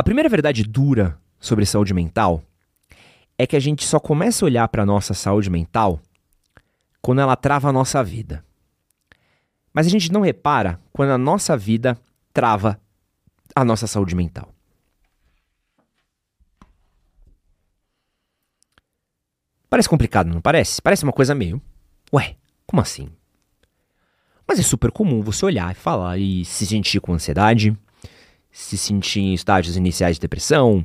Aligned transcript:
A 0.00 0.02
primeira 0.02 0.30
verdade 0.30 0.64
dura 0.64 1.20
sobre 1.38 1.66
saúde 1.66 1.92
mental 1.92 2.42
é 3.36 3.46
que 3.46 3.54
a 3.54 3.60
gente 3.60 3.86
só 3.86 4.00
começa 4.00 4.42
a 4.42 4.46
olhar 4.46 4.66
para 4.66 4.82
a 4.82 4.86
nossa 4.86 5.12
saúde 5.12 5.50
mental 5.50 6.00
quando 7.02 7.20
ela 7.20 7.36
trava 7.36 7.68
a 7.68 7.72
nossa 7.72 8.02
vida. 8.02 8.42
Mas 9.74 9.86
a 9.86 9.90
gente 9.90 10.10
não 10.10 10.22
repara 10.22 10.80
quando 10.90 11.10
a 11.10 11.18
nossa 11.18 11.54
vida 11.54 12.00
trava 12.32 12.80
a 13.54 13.62
nossa 13.62 13.86
saúde 13.86 14.14
mental. 14.14 14.54
Parece 19.68 19.86
complicado, 19.86 20.28
não 20.28 20.40
parece? 20.40 20.80
Parece 20.80 21.04
uma 21.04 21.12
coisa 21.12 21.34
meio. 21.34 21.60
Ué, 22.10 22.36
como 22.66 22.80
assim? 22.80 23.10
Mas 24.48 24.58
é 24.58 24.62
super 24.62 24.90
comum 24.90 25.20
você 25.20 25.44
olhar 25.44 25.70
e 25.70 25.74
falar 25.74 26.16
e 26.16 26.42
se 26.46 26.66
sentir 26.66 27.02
com 27.02 27.12
ansiedade, 27.12 27.78
se 28.50 28.76
sentir 28.76 29.20
em 29.20 29.34
estágios 29.34 29.76
iniciais 29.76 30.16
de 30.16 30.20
depressão, 30.20 30.84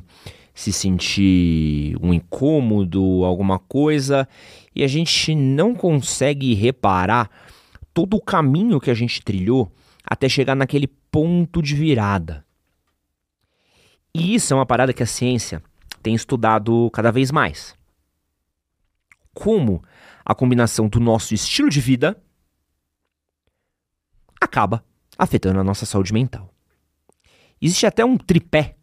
se 0.54 0.72
sentir 0.72 1.96
um 2.00 2.14
incômodo, 2.14 3.24
alguma 3.24 3.58
coisa, 3.58 4.26
e 4.74 4.82
a 4.82 4.88
gente 4.88 5.34
não 5.34 5.74
consegue 5.74 6.54
reparar 6.54 7.30
todo 7.92 8.16
o 8.16 8.22
caminho 8.22 8.80
que 8.80 8.90
a 8.90 8.94
gente 8.94 9.22
trilhou 9.22 9.70
até 10.02 10.28
chegar 10.28 10.54
naquele 10.54 10.86
ponto 10.86 11.60
de 11.60 11.74
virada. 11.74 12.44
E 14.14 14.34
isso 14.34 14.54
é 14.54 14.56
uma 14.56 14.64
parada 14.64 14.94
que 14.94 15.02
a 15.02 15.06
ciência 15.06 15.62
tem 16.02 16.14
estudado 16.14 16.90
cada 16.90 17.10
vez 17.10 17.30
mais. 17.30 17.74
Como 19.34 19.82
a 20.24 20.34
combinação 20.34 20.88
do 20.88 20.98
nosso 20.98 21.34
estilo 21.34 21.68
de 21.68 21.80
vida 21.80 22.16
acaba 24.40 24.82
afetando 25.18 25.60
a 25.60 25.64
nossa 25.64 25.84
saúde 25.84 26.14
mental. 26.14 26.55
Existe 27.60 27.86
até 27.86 28.04
um 28.04 28.16
tripé 28.16 28.76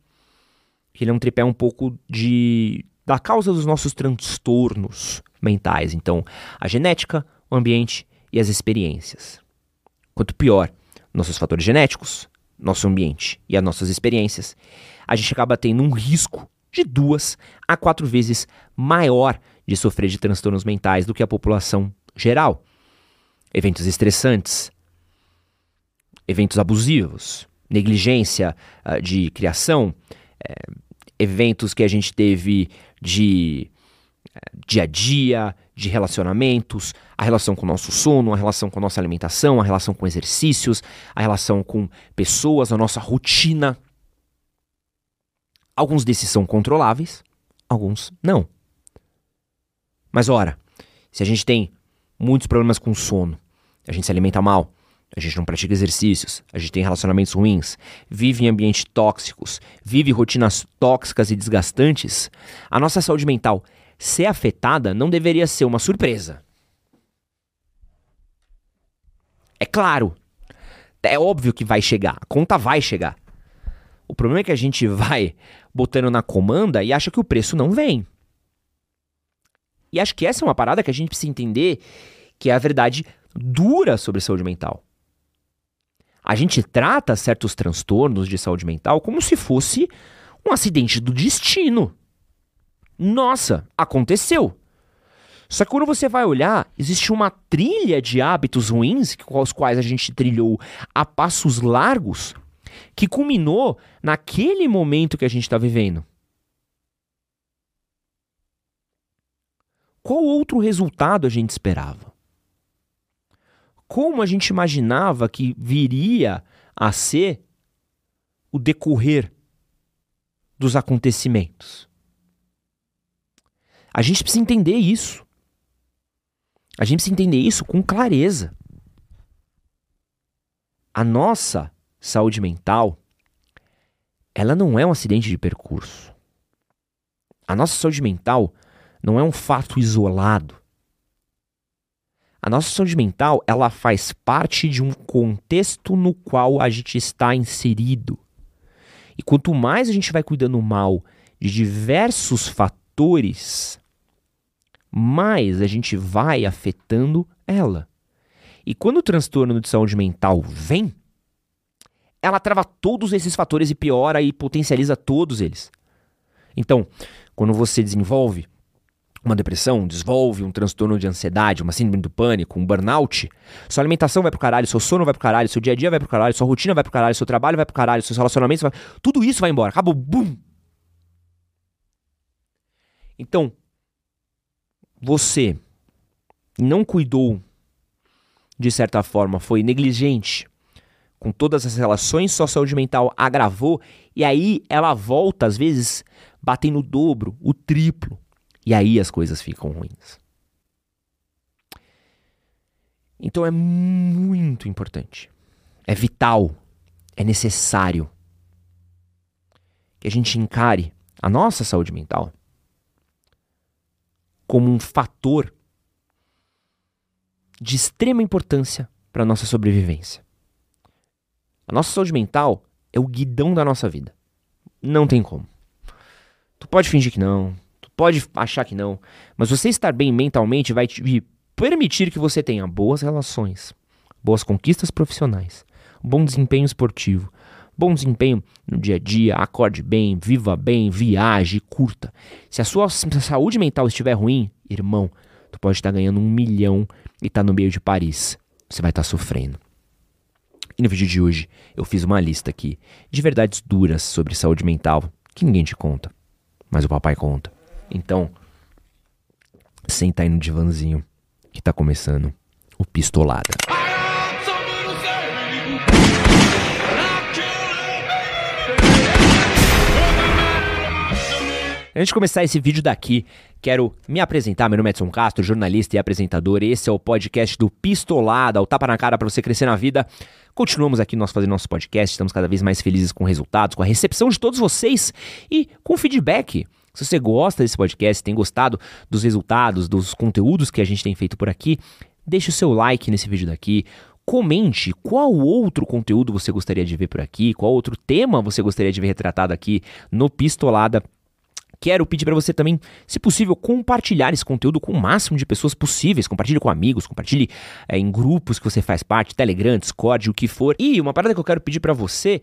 que 0.93 1.03
ele 1.03 1.11
é 1.11 1.13
um 1.13 1.19
tripé 1.19 1.43
um 1.43 1.53
pouco 1.53 1.97
de 2.07 2.85
da 3.05 3.19
causa 3.19 3.51
dos 3.51 3.65
nossos 3.65 3.93
transtornos 3.93 5.21
mentais. 5.41 5.93
Então, 5.93 6.23
a 6.57 6.67
genética, 6.69 7.25
o 7.49 7.55
ambiente 7.55 8.07
e 8.31 8.39
as 8.39 8.47
experiências. 8.47 9.41
Quanto 10.15 10.33
pior 10.35 10.71
nossos 11.13 11.37
fatores 11.37 11.65
genéticos, 11.65 12.29
nosso 12.57 12.87
ambiente 12.87 13.41
e 13.49 13.57
as 13.57 13.63
nossas 13.63 13.89
experiências, 13.89 14.55
a 15.05 15.15
gente 15.15 15.33
acaba 15.33 15.57
tendo 15.57 15.83
um 15.83 15.91
risco 15.91 16.49
de 16.71 16.83
duas 16.83 17.37
a 17.67 17.75
quatro 17.75 18.07
vezes 18.07 18.47
maior 18.75 19.39
de 19.67 19.75
sofrer 19.75 20.09
de 20.09 20.17
transtornos 20.17 20.63
mentais 20.63 21.05
do 21.05 21.13
que 21.13 21.21
a 21.21 21.27
população 21.27 21.93
geral. 22.15 22.63
Eventos 23.53 23.85
estressantes, 23.85 24.71
eventos 26.27 26.57
abusivos, 26.57 27.47
negligência 27.73 28.55
uh, 28.85 29.01
de 29.01 29.31
criação, 29.31 29.93
é, 30.47 30.53
eventos 31.17 31.73
que 31.73 31.83
a 31.83 31.87
gente 31.87 32.13
teve 32.13 32.69
de 33.01 33.69
é, 34.33 34.39
dia 34.67 34.83
a 34.83 34.85
dia, 34.85 35.55
de 35.75 35.89
relacionamentos, 35.89 36.93
a 37.17 37.23
relação 37.23 37.55
com 37.55 37.65
o 37.65 37.69
nosso 37.69 37.91
sono, 37.91 38.31
a 38.31 38.37
relação 38.37 38.69
com 38.69 38.79
a 38.79 38.81
nossa 38.81 39.01
alimentação, 39.01 39.59
a 39.59 39.63
relação 39.63 39.93
com 39.93 40.05
exercícios, 40.05 40.83
a 41.15 41.21
relação 41.21 41.63
com 41.63 41.89
pessoas, 42.15 42.71
a 42.71 42.77
nossa 42.77 42.99
rotina. 42.99 43.77
Alguns 45.75 46.05
desses 46.05 46.29
são 46.29 46.45
controláveis, 46.45 47.23
alguns 47.67 48.13
não. 48.21 48.47
Mas 50.11 50.29
ora, 50.29 50.59
se 51.11 51.23
a 51.23 51.25
gente 51.25 51.43
tem 51.43 51.71
muitos 52.19 52.45
problemas 52.45 52.77
com 52.77 52.93
sono, 52.93 53.39
a 53.87 53.91
gente 53.91 54.05
se 54.05 54.11
alimenta 54.11 54.41
mal, 54.41 54.71
a 55.15 55.19
gente 55.19 55.37
não 55.37 55.45
pratica 55.45 55.73
exercícios, 55.73 56.43
a 56.51 56.57
gente 56.57 56.71
tem 56.71 56.83
relacionamentos 56.83 57.33
ruins, 57.33 57.77
vive 58.09 58.45
em 58.45 58.47
ambientes 58.47 58.83
tóxicos, 58.93 59.61
vive 59.83 60.11
rotinas 60.11 60.65
tóxicas 60.79 61.29
e 61.29 61.35
desgastantes, 61.35 62.31
a 62.69 62.79
nossa 62.79 63.01
saúde 63.01 63.25
mental 63.25 63.63
ser 63.97 64.25
afetada 64.25 64.93
não 64.93 65.09
deveria 65.09 65.47
ser 65.47 65.65
uma 65.65 65.79
surpresa. 65.79 66.43
É 69.59 69.65
claro, 69.65 70.15
é 71.01 71.17
óbvio 71.19 71.53
que 71.53 71.63
vai 71.63 71.81
chegar, 71.81 72.17
a 72.19 72.25
conta 72.25 72.57
vai 72.57 72.81
chegar. 72.81 73.15
O 74.07 74.15
problema 74.15 74.41
é 74.41 74.43
que 74.43 74.51
a 74.51 74.55
gente 74.55 74.87
vai 74.87 75.35
botando 75.73 76.09
na 76.09 76.21
comanda 76.21 76.83
e 76.83 76.91
acha 76.91 77.09
que 77.09 77.19
o 77.19 77.23
preço 77.23 77.55
não 77.55 77.71
vem. 77.71 78.05
E 79.91 79.99
acho 79.99 80.15
que 80.15 80.25
essa 80.25 80.43
é 80.43 80.47
uma 80.47 80.55
parada 80.55 80.81
que 80.81 80.89
a 80.89 80.93
gente 80.93 81.09
precisa 81.09 81.29
entender 81.29 81.79
que 82.39 82.49
é 82.49 82.53
a 82.53 82.59
verdade 82.59 83.05
dura 83.33 83.95
sobre 83.95 84.19
saúde 84.19 84.43
mental. 84.43 84.83
A 86.23 86.35
gente 86.35 86.63
trata 86.63 87.15
certos 87.15 87.53
transtornos 87.53 88.27
de 88.27 88.37
saúde 88.37 88.65
mental 88.65 89.01
como 89.01 89.21
se 89.21 89.35
fosse 89.35 89.89
um 90.45 90.53
acidente 90.53 90.99
do 90.99 91.11
destino. 91.11 91.95
Nossa, 92.97 93.67
aconteceu. 93.77 94.57
Só 95.49 95.65
que 95.65 95.71
quando 95.71 95.85
você 95.85 96.07
vai 96.07 96.23
olhar, 96.25 96.71
existe 96.77 97.11
uma 97.11 97.29
trilha 97.29 98.01
de 98.01 98.21
hábitos 98.21 98.69
ruins 98.69 99.15
com 99.15 99.39
os 99.41 99.51
quais 99.51 99.77
a 99.77 99.81
gente 99.81 100.13
trilhou 100.13 100.59
a 100.95 101.05
passos 101.05 101.61
largos 101.61 102.33
que 102.95 103.07
culminou 103.07 103.77
naquele 104.01 104.67
momento 104.67 105.17
que 105.17 105.25
a 105.25 105.29
gente 105.29 105.43
está 105.43 105.57
vivendo. 105.57 106.05
Qual 110.01 110.23
outro 110.23 110.59
resultado 110.59 111.27
a 111.27 111.29
gente 111.29 111.51
esperava? 111.51 112.12
Como 113.93 114.23
a 114.23 114.25
gente 114.25 114.47
imaginava 114.47 115.29
que 115.29 115.53
viria 115.55 116.43
a 116.75 116.91
ser 116.91 117.45
o 118.51 118.57
decorrer 118.57 119.31
dos 120.57 120.75
acontecimentos. 120.75 121.87
A 123.93 124.01
gente 124.01 124.23
precisa 124.23 124.41
entender 124.41 124.73
isso. 124.73 125.23
A 126.79 126.85
gente 126.85 126.97
precisa 126.97 127.13
entender 127.13 127.37
isso 127.37 127.63
com 127.63 127.83
clareza. 127.83 128.57
A 130.91 131.03
nossa 131.03 131.71
saúde 131.99 132.41
mental, 132.41 132.97
ela 134.33 134.55
não 134.55 134.79
é 134.79 134.83
um 134.87 134.91
acidente 134.91 135.29
de 135.29 135.37
percurso. 135.37 136.11
A 137.47 137.55
nossa 137.55 137.75
saúde 137.75 138.01
mental 138.01 138.55
não 139.03 139.19
é 139.19 139.23
um 139.23 139.31
fato 139.31 139.77
isolado. 139.79 140.62
A 142.45 142.49
nossa 142.49 142.69
saúde 142.69 142.97
mental, 142.97 143.41
ela 143.47 143.69
faz 143.69 144.11
parte 144.11 144.67
de 144.67 144.83
um 144.83 144.91
contexto 144.91 145.95
no 145.95 146.13
qual 146.13 146.59
a 146.59 146.69
gente 146.69 146.97
está 146.97 147.33
inserido. 147.33 148.19
E 149.17 149.23
quanto 149.23 149.53
mais 149.53 149.87
a 149.87 149.93
gente 149.93 150.11
vai 150.11 150.21
cuidando 150.21 150.61
mal 150.61 151.01
de 151.39 151.49
diversos 151.49 152.45
fatores, 152.45 153.79
mais 154.91 155.61
a 155.61 155.67
gente 155.67 155.95
vai 155.95 156.45
afetando 156.45 157.25
ela. 157.47 157.87
E 158.65 158.75
quando 158.75 158.97
o 158.97 159.03
transtorno 159.03 159.61
de 159.61 159.69
saúde 159.69 159.95
mental 159.95 160.41
vem, 160.41 160.93
ela 162.21 162.41
trava 162.41 162.65
todos 162.65 163.13
esses 163.13 163.35
fatores 163.35 163.69
e 163.71 163.75
piora 163.75 164.21
e 164.21 164.33
potencializa 164.33 164.97
todos 164.97 165.39
eles. 165.39 165.71
Então, 166.57 166.85
quando 167.37 167.53
você 167.53 167.81
desenvolve 167.81 168.47
uma 169.23 169.35
depressão, 169.35 169.87
desenvolve 169.87 170.43
um 170.43 170.51
transtorno 170.51 170.99
de 170.99 171.07
ansiedade, 171.07 171.63
uma 171.63 171.71
síndrome 171.71 172.01
do 172.01 172.09
pânico, 172.09 172.59
um 172.59 172.65
burnout, 172.65 173.29
sua 173.69 173.81
alimentação 173.81 174.21
vai 174.21 174.31
pro 174.31 174.39
caralho, 174.39 174.67
seu 174.67 174.79
sono 174.79 175.05
vai 175.05 175.13
pro 175.13 175.21
caralho, 175.21 175.47
seu 175.47 175.61
dia 175.61 175.73
a 175.73 175.75
dia 175.75 175.89
vai 175.89 175.99
pro 175.99 176.09
caralho, 176.09 176.33
sua 176.33 176.45
rotina 176.45 176.73
vai 176.73 176.83
pro 176.83 176.91
caralho, 176.91 177.15
seu 177.15 177.25
trabalho 177.25 177.55
vai 177.55 177.65
pro 177.65 177.73
caralho, 177.73 178.03
seus 178.03 178.17
relacionamentos 178.17 178.61
vai... 178.61 178.71
Tudo 179.01 179.23
isso 179.23 179.39
vai 179.39 179.49
embora. 179.49 179.69
Acabou. 179.69 179.93
Bum! 179.93 180.35
Então, 183.17 183.51
você 185.01 185.57
não 186.59 186.83
cuidou, 186.83 187.41
de 188.59 188.71
certa 188.71 189.01
forma, 189.03 189.39
foi 189.39 189.63
negligente 189.63 190.47
com 191.17 191.31
todas 191.31 191.65
as 191.65 191.77
relações, 191.77 192.33
sua 192.33 192.47
saúde 192.47 192.75
mental 192.75 193.13
agravou, 193.15 193.79
e 194.13 194.25
aí 194.25 194.61
ela 194.69 194.93
volta, 194.93 195.45
às 195.45 195.55
vezes, 195.55 196.03
batendo 196.41 196.79
o 196.79 196.83
dobro, 196.83 197.37
o 197.39 197.53
triplo. 197.53 198.19
E 198.65 198.73
aí 198.73 198.99
as 198.99 199.11
coisas 199.11 199.41
ficam 199.41 199.71
ruins. 199.71 200.19
Então 203.19 203.45
é 203.45 203.51
muito 203.51 204.67
importante, 204.67 205.31
é 205.87 205.95
vital, 205.95 206.53
é 207.15 207.23
necessário 207.23 208.09
que 209.99 210.07
a 210.07 210.11
gente 210.11 210.37
encare 210.37 210.93
a 211.21 211.29
nossa 211.29 211.63
saúde 211.63 211.93
mental 211.93 212.33
como 214.45 214.69
um 214.69 214.77
fator 214.79 215.53
de 217.61 217.77
extrema 217.77 218.21
importância 218.21 218.89
para 219.11 219.23
a 219.23 219.25
nossa 219.25 219.45
sobrevivência. 219.45 220.23
A 221.65 221.73
nossa 221.73 221.91
saúde 221.91 222.11
mental 222.11 222.63
é 222.91 222.99
o 222.99 223.07
guidão 223.07 223.53
da 223.53 223.63
nossa 223.63 223.89
vida. 223.89 224.13
Não 224.81 225.07
tem 225.07 225.23
como. 225.23 225.47
Tu 226.59 226.67
pode 226.67 226.89
fingir 226.89 227.11
que 227.11 227.19
não, 227.19 227.55
pode 227.95 228.25
achar 228.35 228.65
que 228.65 228.75
não, 228.75 228.99
mas 229.37 229.49
você 229.49 229.69
estar 229.69 229.91
bem 229.91 230.11
mentalmente 230.11 230.73
vai 230.73 230.87
te 230.87 231.23
permitir 231.55 232.11
que 232.11 232.19
você 232.19 232.41
tenha 232.41 232.67
boas 232.67 233.01
relações, 233.01 233.73
boas 234.23 234.43
conquistas 234.43 234.89
profissionais, 234.89 235.65
bom 236.03 236.25
desempenho 236.25 236.65
esportivo, 236.65 237.31
bom 237.77 237.93
desempenho 237.93 238.43
no 238.69 238.77
dia 238.77 238.95
a 238.95 238.99
dia, 238.99 239.35
acorde 239.35 239.81
bem, 239.81 240.17
viva 240.21 240.55
bem, 240.55 240.89
viaje, 240.89 241.59
curta. 241.59 242.13
Se 242.49 242.61
a 242.61 242.65
sua 242.65 242.89
saúde 242.89 243.59
mental 243.59 243.87
estiver 243.87 244.13
ruim, 244.13 244.49
irmão, 244.69 245.09
tu 245.51 245.59
pode 245.59 245.77
estar 245.77 245.91
ganhando 245.91 246.19
um 246.19 246.29
milhão 246.29 246.87
e 247.21 247.27
estar 247.27 247.41
tá 247.41 247.43
no 247.43 247.53
meio 247.53 247.69
de 247.69 247.79
Paris. 247.79 248.37
Você 248.69 248.81
vai 248.81 248.89
estar 248.89 249.03
tá 249.03 249.07
sofrendo. 249.07 249.59
E 250.77 250.81
no 250.81 250.89
vídeo 250.89 251.07
de 251.07 251.21
hoje 251.21 251.47
eu 251.77 251.85
fiz 251.85 252.03
uma 252.03 252.19
lista 252.19 252.49
aqui 252.49 252.79
de 253.11 253.21
verdades 253.21 253.61
duras 253.63 254.01
sobre 254.01 254.33
saúde 254.33 254.65
mental 254.65 255.03
que 255.35 255.45
ninguém 255.45 255.63
te 255.63 255.75
conta, 255.75 256.09
mas 256.69 256.83
o 256.83 256.89
papai 256.89 257.15
conta. 257.15 257.52
Então, 257.93 258.29
senta 259.87 260.23
aí 260.23 260.29
no 260.29 260.39
divanzinho 260.39 261.03
que 261.51 261.61
tá 261.61 261.71
começando 261.71 262.33
o 262.77 262.85
Pistolada. 262.85 263.53
Antes 271.95 272.07
de 272.07 272.13
começar 272.15 272.43
esse 272.43 272.59
vídeo 272.59 272.81
daqui, 272.81 273.23
quero 273.61 273.93
me 274.07 274.19
apresentar. 274.19 274.67
Meu 274.67 274.77
nome 274.77 274.89
é 274.89 274.91
Edson 274.91 275.11
Castro, 275.11 275.43
jornalista 275.43 275.95
e 275.95 275.99
apresentador. 275.99 276.63
Esse 276.63 276.89
é 276.89 276.91
o 276.91 276.97
podcast 276.97 277.55
do 277.55 277.69
Pistolada, 277.69 278.59
o 278.59 278.65
tapa 278.65 278.87
na 278.87 278.97
cara 278.97 279.15
para 279.15 279.29
você 279.29 279.43
crescer 279.43 279.67
na 279.67 279.75
vida. 279.75 280.07
Continuamos 280.55 280.99
aqui 280.99 281.15
nós 281.15 281.31
fazendo 281.31 281.51
nosso 281.51 281.69
podcast, 281.69 282.11
estamos 282.11 282.33
cada 282.33 282.47
vez 282.47 282.63
mais 282.63 282.81
felizes 282.81 283.11
com 283.11 283.23
resultados, 283.23 283.75
com 283.75 283.83
a 283.83 283.85
recepção 283.85 284.27
de 284.29 284.39
todos 284.39 284.57
vocês 284.57 285.13
e 285.51 285.69
com 285.83 285.95
feedback. 285.95 286.65
Se 286.95 287.03
você 287.03 287.17
gosta 287.17 287.63
desse 287.63 287.75
podcast, 287.75 288.23
tem 288.23 288.35
gostado 288.35 288.79
dos 289.09 289.23
resultados, 289.23 289.89
dos 289.89 290.13
conteúdos 290.13 290.69
que 290.69 290.79
a 290.79 290.85
gente 290.85 291.03
tem 291.03 291.15
feito 291.15 291.35
por 291.35 291.49
aqui, 291.49 291.79
deixe 292.23 292.49
o 292.49 292.51
seu 292.51 292.71
like 292.71 293.09
nesse 293.09 293.27
vídeo 293.27 293.47
daqui. 293.47 293.83
Comente 294.23 294.93
qual 295.01 295.33
outro 295.33 295.87
conteúdo 295.87 296.31
você 296.31 296.51
gostaria 296.51 296.85
de 296.85 296.95
ver 296.95 297.07
por 297.07 297.19
aqui, 297.19 297.51
qual 297.55 297.73
outro 297.73 297.97
tema 297.97 298.43
você 298.43 298.61
gostaria 298.61 298.91
de 298.91 299.01
ver 299.01 299.07
retratado 299.07 299.51
aqui 299.51 299.81
no 300.11 300.29
Pistolada. 300.29 301.03
Quero 301.81 302.05
pedir 302.05 302.25
para 302.25 302.35
você 302.35 302.53
também, 302.53 302.79
se 303.07 303.19
possível, 303.19 303.55
compartilhar 303.55 304.31
esse 304.31 304.45
conteúdo 304.45 304.79
com 304.79 304.91
o 304.91 305.01
máximo 305.01 305.35
de 305.35 305.47
pessoas 305.47 305.73
possíveis. 305.73 306.27
Compartilhe 306.27 306.59
com 306.59 306.69
amigos, 306.69 307.07
compartilhe 307.07 307.49
é, 307.89 307.97
em 307.97 308.11
grupos 308.11 308.59
que 308.59 308.65
você 308.65 308.83
faz 308.83 309.01
parte, 309.01 309.35
Telegram, 309.35 309.79
Discord, 309.79 310.29
o 310.29 310.33
que 310.33 310.47
for. 310.47 310.75
E 310.77 311.01
uma 311.01 311.11
parada 311.11 311.33
que 311.33 311.39
eu 311.39 311.43
quero 311.43 311.59
pedir 311.59 311.79
para 311.79 311.91
você 311.91 312.39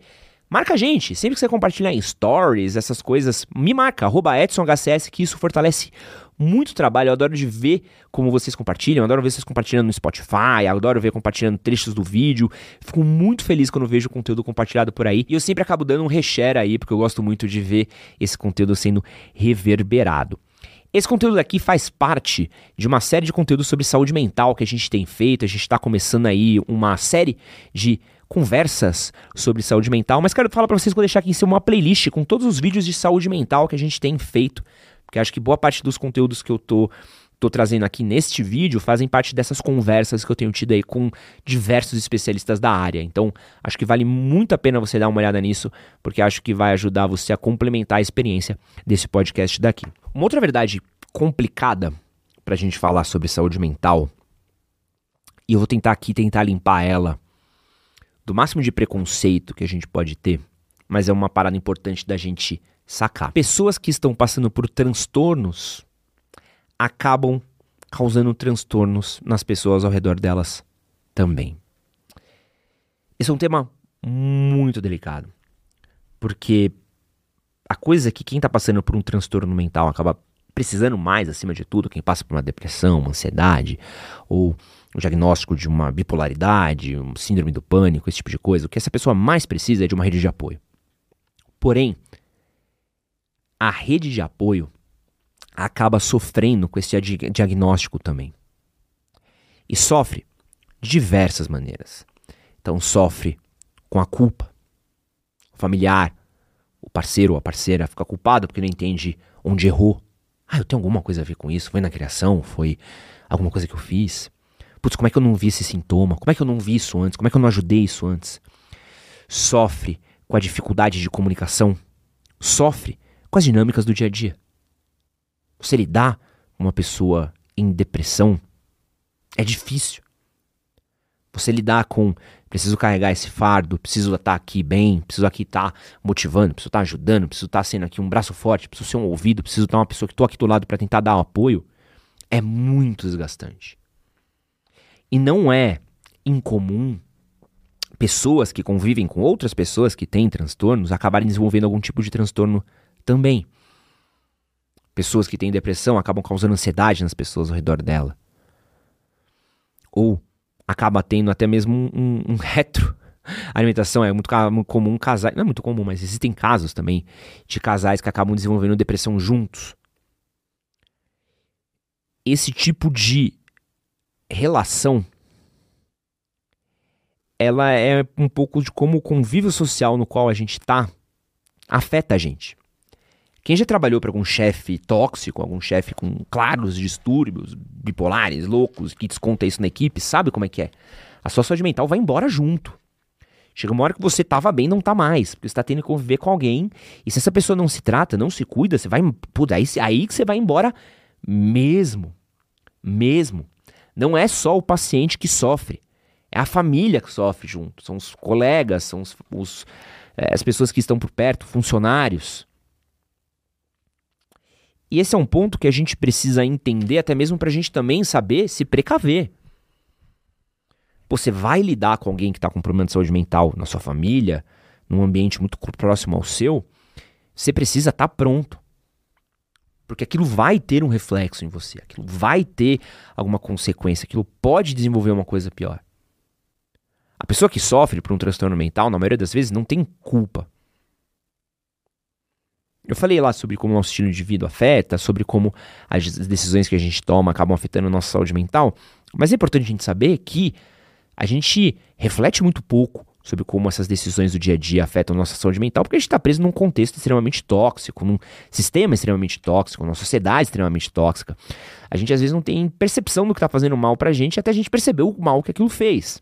Marca 0.53 0.73
a 0.73 0.77
gente, 0.77 1.15
sempre 1.15 1.35
que 1.35 1.39
você 1.39 1.47
compartilhar 1.47 1.93
em 1.93 2.01
stories, 2.01 2.75
essas 2.75 3.01
coisas, 3.01 3.47
me 3.55 3.73
marca, 3.73 4.05
arroba 4.05 4.37
EdsonHCS, 4.37 5.07
que 5.09 5.23
isso 5.23 5.37
fortalece 5.37 5.91
muito 6.37 6.75
trabalho. 6.75 7.07
Eu 7.07 7.13
adoro 7.13 7.33
de 7.33 7.45
ver 7.45 7.83
como 8.11 8.29
vocês 8.29 8.53
compartilham, 8.53 9.05
adoro 9.05 9.21
ver 9.21 9.31
vocês 9.31 9.45
compartilhando 9.45 9.85
no 9.85 9.93
Spotify, 9.93 10.67
adoro 10.69 10.99
ver 10.99 11.09
compartilhando 11.13 11.57
trechos 11.57 11.93
do 11.93 12.03
vídeo. 12.03 12.51
Fico 12.81 13.01
muito 13.01 13.45
feliz 13.45 13.69
quando 13.69 13.87
vejo 13.87 14.07
o 14.07 14.11
conteúdo 14.11 14.43
compartilhado 14.43 14.91
por 14.91 15.07
aí. 15.07 15.25
E 15.29 15.33
eu 15.33 15.39
sempre 15.39 15.61
acabo 15.61 15.85
dando 15.85 16.03
um 16.03 16.07
reshare 16.07 16.57
aí, 16.57 16.77
porque 16.77 16.91
eu 16.91 16.97
gosto 16.97 17.23
muito 17.23 17.47
de 17.47 17.61
ver 17.61 17.87
esse 18.19 18.37
conteúdo 18.37 18.75
sendo 18.75 19.01
reverberado. 19.33 20.37
Esse 20.93 21.07
conteúdo 21.07 21.39
aqui 21.39 21.59
faz 21.59 21.89
parte 21.89 22.51
de 22.77 22.87
uma 22.87 22.99
série 22.99 23.25
de 23.25 23.31
conteúdos 23.31 23.67
sobre 23.69 23.85
saúde 23.85 24.11
mental 24.11 24.53
que 24.53 24.65
a 24.65 24.67
gente 24.67 24.89
tem 24.89 25.05
feito. 25.05 25.45
A 25.45 25.47
gente 25.47 25.61
está 25.61 25.79
começando 25.79 26.25
aí 26.25 26.59
uma 26.67 26.97
série 26.97 27.37
de 27.73 28.01
conversas 28.31 29.11
sobre 29.35 29.61
saúde 29.61 29.89
mental, 29.89 30.21
mas 30.21 30.33
quero 30.33 30.49
falar 30.49 30.65
para 30.65 30.79
vocês 30.79 30.93
que 30.93 30.95
vou 30.95 31.01
deixar 31.01 31.19
aqui 31.19 31.31
em 31.31 31.33
cima 31.33 31.51
uma 31.51 31.59
playlist 31.59 32.09
com 32.11 32.23
todos 32.23 32.47
os 32.47 32.61
vídeos 32.61 32.85
de 32.85 32.93
saúde 32.93 33.27
mental 33.27 33.67
que 33.67 33.75
a 33.75 33.77
gente 33.77 33.99
tem 33.99 34.17
feito, 34.17 34.63
porque 35.05 35.19
acho 35.19 35.33
que 35.33 35.39
boa 35.39 35.57
parte 35.57 35.83
dos 35.83 35.97
conteúdos 35.97 36.41
que 36.41 36.49
eu 36.49 36.57
tô 36.57 36.89
tô 37.41 37.49
trazendo 37.49 37.83
aqui 37.83 38.03
neste 38.03 38.41
vídeo 38.41 38.79
fazem 38.79 39.05
parte 39.05 39.35
dessas 39.35 39.59
conversas 39.59 40.23
que 40.23 40.31
eu 40.31 40.35
tenho 40.35 40.51
tido 40.51 40.71
aí 40.71 40.81
com 40.81 41.11
diversos 41.43 41.97
especialistas 41.97 42.59
da 42.59 42.71
área. 42.71 43.01
Então, 43.01 43.33
acho 43.63 43.77
que 43.79 43.83
vale 43.83 44.05
muito 44.05 44.53
a 44.53 44.59
pena 44.59 44.79
você 44.79 44.99
dar 44.99 45.09
uma 45.09 45.17
olhada 45.17 45.41
nisso, 45.41 45.71
porque 46.03 46.21
acho 46.21 46.41
que 46.43 46.53
vai 46.53 46.71
ajudar 46.73 47.07
você 47.07 47.33
a 47.33 47.37
complementar 47.37 47.97
a 47.97 48.01
experiência 48.01 48.57
desse 48.85 49.07
podcast 49.07 49.59
daqui. 49.59 49.85
Uma 50.13 50.23
outra 50.23 50.39
verdade 50.39 50.79
complicada 51.11 51.91
pra 52.45 52.55
gente 52.55 52.77
falar 52.77 53.03
sobre 53.03 53.27
saúde 53.27 53.57
mental, 53.59 54.07
e 55.49 55.53
eu 55.53 55.59
vou 55.59 55.67
tentar 55.67 55.91
aqui 55.91 56.13
tentar 56.13 56.43
limpar 56.43 56.83
ela 56.83 57.19
do 58.31 58.35
máximo 58.35 58.61
de 58.61 58.71
preconceito 58.71 59.53
que 59.53 59.61
a 59.61 59.67
gente 59.67 59.85
pode 59.85 60.15
ter, 60.15 60.39
mas 60.87 61.09
é 61.09 61.11
uma 61.11 61.29
parada 61.29 61.57
importante 61.57 62.07
da 62.07 62.15
gente 62.15 62.61
sacar. 62.85 63.33
Pessoas 63.33 63.77
que 63.77 63.91
estão 63.91 64.15
passando 64.15 64.49
por 64.49 64.69
transtornos 64.69 65.85
acabam 66.79 67.41
causando 67.91 68.33
transtornos 68.33 69.19
nas 69.21 69.43
pessoas 69.43 69.83
ao 69.83 69.91
redor 69.91 70.17
delas 70.17 70.63
também. 71.13 71.57
Esse 73.19 73.29
é 73.29 73.33
um 73.33 73.37
tema 73.37 73.69
muito 74.01 74.79
delicado, 74.79 75.29
porque 76.17 76.71
a 77.67 77.75
coisa 77.75 78.07
é 78.07 78.11
que 78.13 78.23
quem 78.23 78.37
está 78.37 78.47
passando 78.47 78.81
por 78.81 78.95
um 78.95 79.01
transtorno 79.01 79.53
mental 79.53 79.89
acaba 79.89 80.17
precisando 80.55 80.97
mais, 80.97 81.27
acima 81.27 81.53
de 81.53 81.65
tudo, 81.65 81.89
quem 81.89 82.01
passa 82.01 82.23
por 82.23 82.35
uma 82.35 82.41
depressão, 82.41 82.99
uma 82.99 83.09
ansiedade, 83.09 83.77
ou 84.29 84.55
o 84.95 84.99
diagnóstico 84.99 85.55
de 85.55 85.67
uma 85.67 85.91
bipolaridade, 85.91 86.97
um 86.97 87.15
síndrome 87.15 87.51
do 87.51 87.61
pânico, 87.61 88.09
esse 88.09 88.17
tipo 88.17 88.29
de 88.29 88.37
coisa, 88.37 88.65
o 88.65 88.69
que 88.69 88.77
essa 88.77 88.91
pessoa 88.91 89.13
mais 89.13 89.45
precisa 89.45 89.85
é 89.85 89.87
de 89.87 89.95
uma 89.95 90.03
rede 90.03 90.19
de 90.19 90.27
apoio. 90.27 90.59
Porém, 91.59 91.95
a 93.59 93.69
rede 93.69 94.11
de 94.11 94.21
apoio 94.21 94.71
acaba 95.55 95.99
sofrendo 95.99 96.67
com 96.67 96.79
esse 96.79 96.99
diagnóstico 96.99 97.99
também. 97.99 98.33
E 99.69 99.75
sofre 99.75 100.25
de 100.81 100.89
diversas 100.89 101.47
maneiras. 101.47 102.05
Então, 102.59 102.79
sofre 102.79 103.39
com 103.89 103.99
a 103.99 104.05
culpa. 104.05 104.51
O 105.53 105.57
familiar, 105.57 106.13
o 106.81 106.89
parceiro 106.89 107.33
ou 107.33 107.37
a 107.37 107.41
parceira 107.41 107.87
fica 107.87 108.03
culpado 108.03 108.47
porque 108.47 108.59
não 108.59 108.67
entende 108.67 109.17
onde 109.43 109.67
errou. 109.67 110.01
Ah, 110.47 110.57
eu 110.57 110.65
tenho 110.65 110.79
alguma 110.79 111.01
coisa 111.01 111.21
a 111.21 111.23
ver 111.23 111.35
com 111.35 111.49
isso? 111.49 111.69
Foi 111.71 111.79
na 111.79 111.89
criação? 111.89 112.41
Foi 112.41 112.77
alguma 113.29 113.51
coisa 113.51 113.67
que 113.67 113.73
eu 113.73 113.79
fiz? 113.79 114.31
Putz, 114.81 114.95
como 114.95 115.07
é 115.07 115.09
que 115.09 115.17
eu 115.17 115.21
não 115.21 115.35
vi 115.35 115.47
esse 115.47 115.63
sintoma? 115.63 116.15
Como 116.15 116.31
é 116.31 116.35
que 116.35 116.41
eu 116.41 116.45
não 116.45 116.59
vi 116.59 116.75
isso 116.75 116.99
antes? 116.99 117.15
Como 117.15 117.27
é 117.27 117.31
que 117.31 117.37
eu 117.37 117.41
não 117.41 117.47
ajudei 117.47 117.83
isso 117.83 118.07
antes? 118.07 118.41
Sofre 119.27 119.99
com 120.27 120.35
a 120.35 120.39
dificuldade 120.39 120.99
de 120.99 121.09
comunicação. 121.09 121.77
Sofre 122.39 122.97
com 123.29 123.37
as 123.37 123.43
dinâmicas 123.43 123.85
do 123.85 123.93
dia 123.93 124.07
a 124.07 124.09
dia. 124.09 124.35
Você 125.59 125.77
lidar 125.77 126.19
com 126.57 126.63
uma 126.63 126.73
pessoa 126.73 127.31
em 127.55 127.71
depressão 127.71 128.39
é 129.37 129.43
difícil. 129.43 130.01
Você 131.33 131.51
lidar 131.51 131.85
com 131.85 132.13
preciso 132.49 132.75
carregar 132.75 133.11
esse 133.11 133.29
fardo, 133.29 133.79
preciso 133.79 134.13
estar 134.15 134.35
aqui 134.35 134.61
bem, 134.61 134.99
preciso 134.99 135.25
aqui 135.25 135.43
estar 135.43 135.73
motivando, 136.03 136.53
preciso 136.53 136.67
estar 136.67 136.79
ajudando, 136.81 137.27
preciso 137.27 137.45
estar 137.45 137.63
sendo 137.63 137.85
aqui 137.85 138.01
um 138.01 138.09
braço 138.09 138.33
forte, 138.33 138.67
preciso 138.67 138.89
ser 138.89 138.97
um 138.97 139.05
ouvido, 139.05 139.41
preciso 139.41 139.65
estar 139.65 139.77
uma 139.77 139.85
pessoa 139.85 140.07
que 140.07 140.13
estou 140.13 140.25
aqui 140.25 140.37
do 140.37 140.45
lado 140.45 140.67
para 140.67 140.77
tentar 140.77 140.99
dar 140.99 141.15
um 141.15 141.21
apoio, 141.21 141.65
é 142.29 142.41
muito 142.41 143.07
desgastante. 143.07 143.80
E 145.11 145.19
não 145.19 145.51
é 145.51 145.79
incomum 146.25 146.99
pessoas 147.99 148.51
que 148.51 148.63
convivem 148.63 149.05
com 149.05 149.21
outras 149.21 149.53
pessoas 149.53 149.93
que 149.93 150.07
têm 150.07 150.29
transtornos 150.29 150.91
acabarem 150.91 151.27
desenvolvendo 151.27 151.65
algum 151.65 151.79
tipo 151.79 152.01
de 152.01 152.09
transtorno 152.09 152.65
também. 153.05 153.45
Pessoas 154.95 155.27
que 155.27 155.37
têm 155.37 155.51
depressão 155.51 155.97
acabam 155.97 156.23
causando 156.23 156.53
ansiedade 156.53 157.03
nas 157.03 157.13
pessoas 157.13 157.49
ao 157.49 157.55
redor 157.55 157.81
dela. 157.81 158.17
Ou 159.91 160.21
acaba 160.67 161.03
tendo 161.03 161.29
até 161.29 161.45
mesmo 161.45 161.75
um, 161.75 161.89
um, 161.93 162.23
um 162.33 162.35
retro. 162.41 162.95
A 163.53 163.59
alimentação 163.59 164.03
é 164.03 164.11
muito, 164.11 164.29
muito 164.51 164.67
comum 164.67 164.97
casais, 164.97 165.35
não 165.35 165.41
é 165.41 165.45
muito 165.45 165.61
comum, 165.61 165.83
mas 165.83 166.01
existem 166.01 166.31
casos 166.31 166.73
também 166.73 167.05
de 167.47 167.59
casais 167.59 168.01
que 168.01 168.09
acabam 168.09 168.35
desenvolvendo 168.35 168.75
depressão 168.75 169.19
juntos. 169.19 169.75
Esse 172.25 172.51
tipo 172.51 172.89
de 172.89 173.39
relação 174.33 175.05
ela 177.41 177.71
é 177.71 178.05
um 178.17 178.29
pouco 178.29 178.61
de 178.61 178.71
como 178.71 178.99
o 178.99 179.01
convívio 179.01 179.51
social 179.51 179.97
no 179.97 180.05
qual 180.05 180.29
a 180.29 180.33
gente 180.33 180.59
está 180.59 180.87
afeta 181.67 182.13
a 182.13 182.17
gente. 182.17 182.55
Quem 183.43 183.55
já 183.55 183.65
trabalhou 183.65 183.99
para 183.99 184.09
algum 184.09 184.23
chefe 184.23 184.77
tóxico, 184.77 185.41
algum 185.41 185.59
chefe 185.59 185.95
com 185.95 186.23
claros 186.29 186.75
distúrbios 186.75 187.55
bipolares, 187.55 188.45
loucos, 188.45 188.93
que 188.93 189.07
desconta 189.07 189.47
isso 189.47 189.59
na 189.59 189.65
equipe, 189.65 189.99
sabe 189.99 190.29
como 190.29 190.45
é 190.45 190.49
que 190.49 190.61
é? 190.61 190.71
A 191.23 191.29
sua 191.29 191.43
saúde 191.43 191.63
mental 191.63 191.87
vai 191.87 191.97
embora 191.97 192.29
junto. 192.29 192.77
Chega 193.55 193.73
uma 193.73 193.83
hora 193.83 193.93
que 193.95 194.01
você 194.01 194.23
tava 194.23 194.51
bem, 194.51 194.67
não 194.67 194.79
tá 194.79 194.93
mais, 194.93 195.33
porque 195.33 195.49
você 195.49 195.55
tá 195.55 195.63
tendo 195.63 195.81
que 195.81 195.87
conviver 195.87 196.17
com 196.17 196.29
alguém, 196.29 196.69
e 197.03 197.09
se 197.09 197.17
essa 197.17 197.31
pessoa 197.31 197.55
não 197.55 197.67
se 197.67 197.81
trata, 197.81 198.15
não 198.15 198.29
se 198.29 198.45
cuida, 198.45 198.77
você 198.77 198.87
vai, 198.87 199.01
pô, 199.33 199.47
aí, 199.51 199.65
aí 199.81 200.05
que 200.05 200.13
você 200.13 200.23
vai 200.23 200.37
embora 200.37 200.71
mesmo. 201.27 202.13
Mesmo. 202.83 203.50
Não 203.95 204.17
é 204.17 204.27
só 204.27 204.57
o 204.57 204.61
paciente 204.61 205.17
que 205.17 205.27
sofre, 205.27 205.81
é 206.31 206.39
a 206.39 206.45
família 206.45 207.01
que 207.01 207.11
sofre 207.11 207.47
junto, 207.47 207.83
são 207.83 207.97
os 207.97 208.15
colegas, 208.15 208.83
são 208.83 209.01
os, 209.01 209.15
os 209.29 209.65
é, 210.17 210.33
as 210.33 210.43
pessoas 210.43 210.71
que 210.71 210.79
estão 210.79 210.99
por 210.99 211.11
perto, 211.11 211.45
funcionários. 211.45 212.47
E 214.89 214.99
esse 214.99 215.15
é 215.15 215.17
um 215.17 215.25
ponto 215.25 215.57
que 215.57 215.67
a 215.67 215.71
gente 215.71 215.95
precisa 215.95 216.45
entender, 216.45 216.97
até 216.97 217.15
mesmo 217.15 217.37
para 217.37 217.49
a 217.49 217.51
gente 217.51 217.71
também 217.71 218.03
saber 218.03 218.47
se 218.47 218.65
precaver. 218.65 219.31
Você 221.09 221.31
vai 221.31 221.61
lidar 221.61 221.97
com 221.97 222.09
alguém 222.09 222.31
que 222.31 222.37
está 222.37 222.49
com 222.49 222.61
problema 222.61 222.85
de 222.85 222.91
saúde 222.91 223.11
mental 223.11 223.53
na 223.55 223.65
sua 223.65 223.79
família, 223.79 224.45
num 224.87 225.01
ambiente 225.01 225.39
muito 225.39 225.57
próximo 225.57 226.15
ao 226.15 226.23
seu, 226.23 226.65
você 227.33 227.51
precisa 227.53 227.89
estar 227.89 228.07
tá 228.07 228.13
pronto. 228.13 228.59
Porque 229.91 230.05
aquilo 230.05 230.23
vai 230.23 230.57
ter 230.57 230.85
um 230.85 230.87
reflexo 230.87 231.43
em 231.43 231.49
você, 231.49 231.77
aquilo 231.79 232.07
vai 232.07 232.45
ter 232.45 232.79
alguma 233.13 233.37
consequência, 233.37 234.05
aquilo 234.05 234.23
pode 234.23 234.73
desenvolver 234.73 235.11
uma 235.11 235.25
coisa 235.25 235.51
pior. 235.51 235.81
A 237.19 237.25
pessoa 237.25 237.49
que 237.49 237.59
sofre 237.59 237.99
por 237.99 238.13
um 238.13 238.17
transtorno 238.17 238.55
mental, 238.55 238.89
na 238.89 238.97
maioria 238.97 239.17
das 239.17 239.33
vezes, 239.33 239.51
não 239.51 239.65
tem 239.65 239.85
culpa. 239.99 240.47
Eu 242.87 242.95
falei 242.95 243.19
lá 243.19 243.33
sobre 243.33 243.57
como 243.57 243.73
o 243.73 243.75
nosso 243.75 243.89
estilo 243.89 244.09
de 244.09 244.23
vida 244.23 244.45
afeta, 244.45 244.97
sobre 244.97 245.25
como 245.25 245.53
as 245.89 246.09
decisões 246.09 246.69
que 246.69 246.75
a 246.75 246.79
gente 246.79 247.03
toma 247.03 247.31
acabam 247.31 247.53
afetando 247.53 247.87
a 247.87 247.91
nossa 247.91 248.11
saúde 248.11 248.33
mental, 248.33 248.73
mas 249.13 249.33
é 249.33 249.35
importante 249.35 249.63
a 249.63 249.67
gente 249.67 249.83
saber 249.83 250.19
que 250.19 250.55
a 251.17 251.25
gente 251.25 251.77
reflete 251.97 252.41
muito 252.41 252.63
pouco 252.63 253.05
sobre 253.23 253.45
como 253.45 253.67
essas 253.67 253.87
decisões 253.87 254.31
do 254.31 254.39
dia 254.39 254.55
a 254.55 254.57
dia 254.57 254.83
afetam 254.83 255.15
nossa 255.15 255.35
saúde 255.35 255.59
mental, 255.59 255.83
porque 255.83 255.95
a 255.95 255.99
gente 255.99 256.07
está 256.07 256.19
preso 256.19 256.41
num 256.41 256.51
contexto 256.51 256.97
extremamente 256.97 257.43
tóxico, 257.43 258.03
num 258.03 258.17
sistema 258.49 258.93
extremamente 258.93 259.39
tóxico, 259.39 259.83
numa 259.83 259.95
sociedade 259.95 260.43
extremamente 260.43 260.91
tóxica. 260.91 261.37
A 261.89 261.97
gente 261.97 262.13
às 262.13 262.19
vezes 262.19 262.33
não 262.33 262.41
tem 262.41 262.67
percepção 262.69 263.27
do 263.27 263.33
que 263.33 263.37
está 263.37 263.49
fazendo 263.49 263.77
mal 263.77 263.95
para 263.95 264.09
a 264.09 264.13
gente 264.13 264.39
até 264.39 264.51
a 264.51 264.53
gente 264.53 264.69
perceber 264.69 265.03
o 265.03 265.15
mal 265.19 265.43
que 265.43 265.51
aquilo 265.51 265.69
fez. 265.69 266.21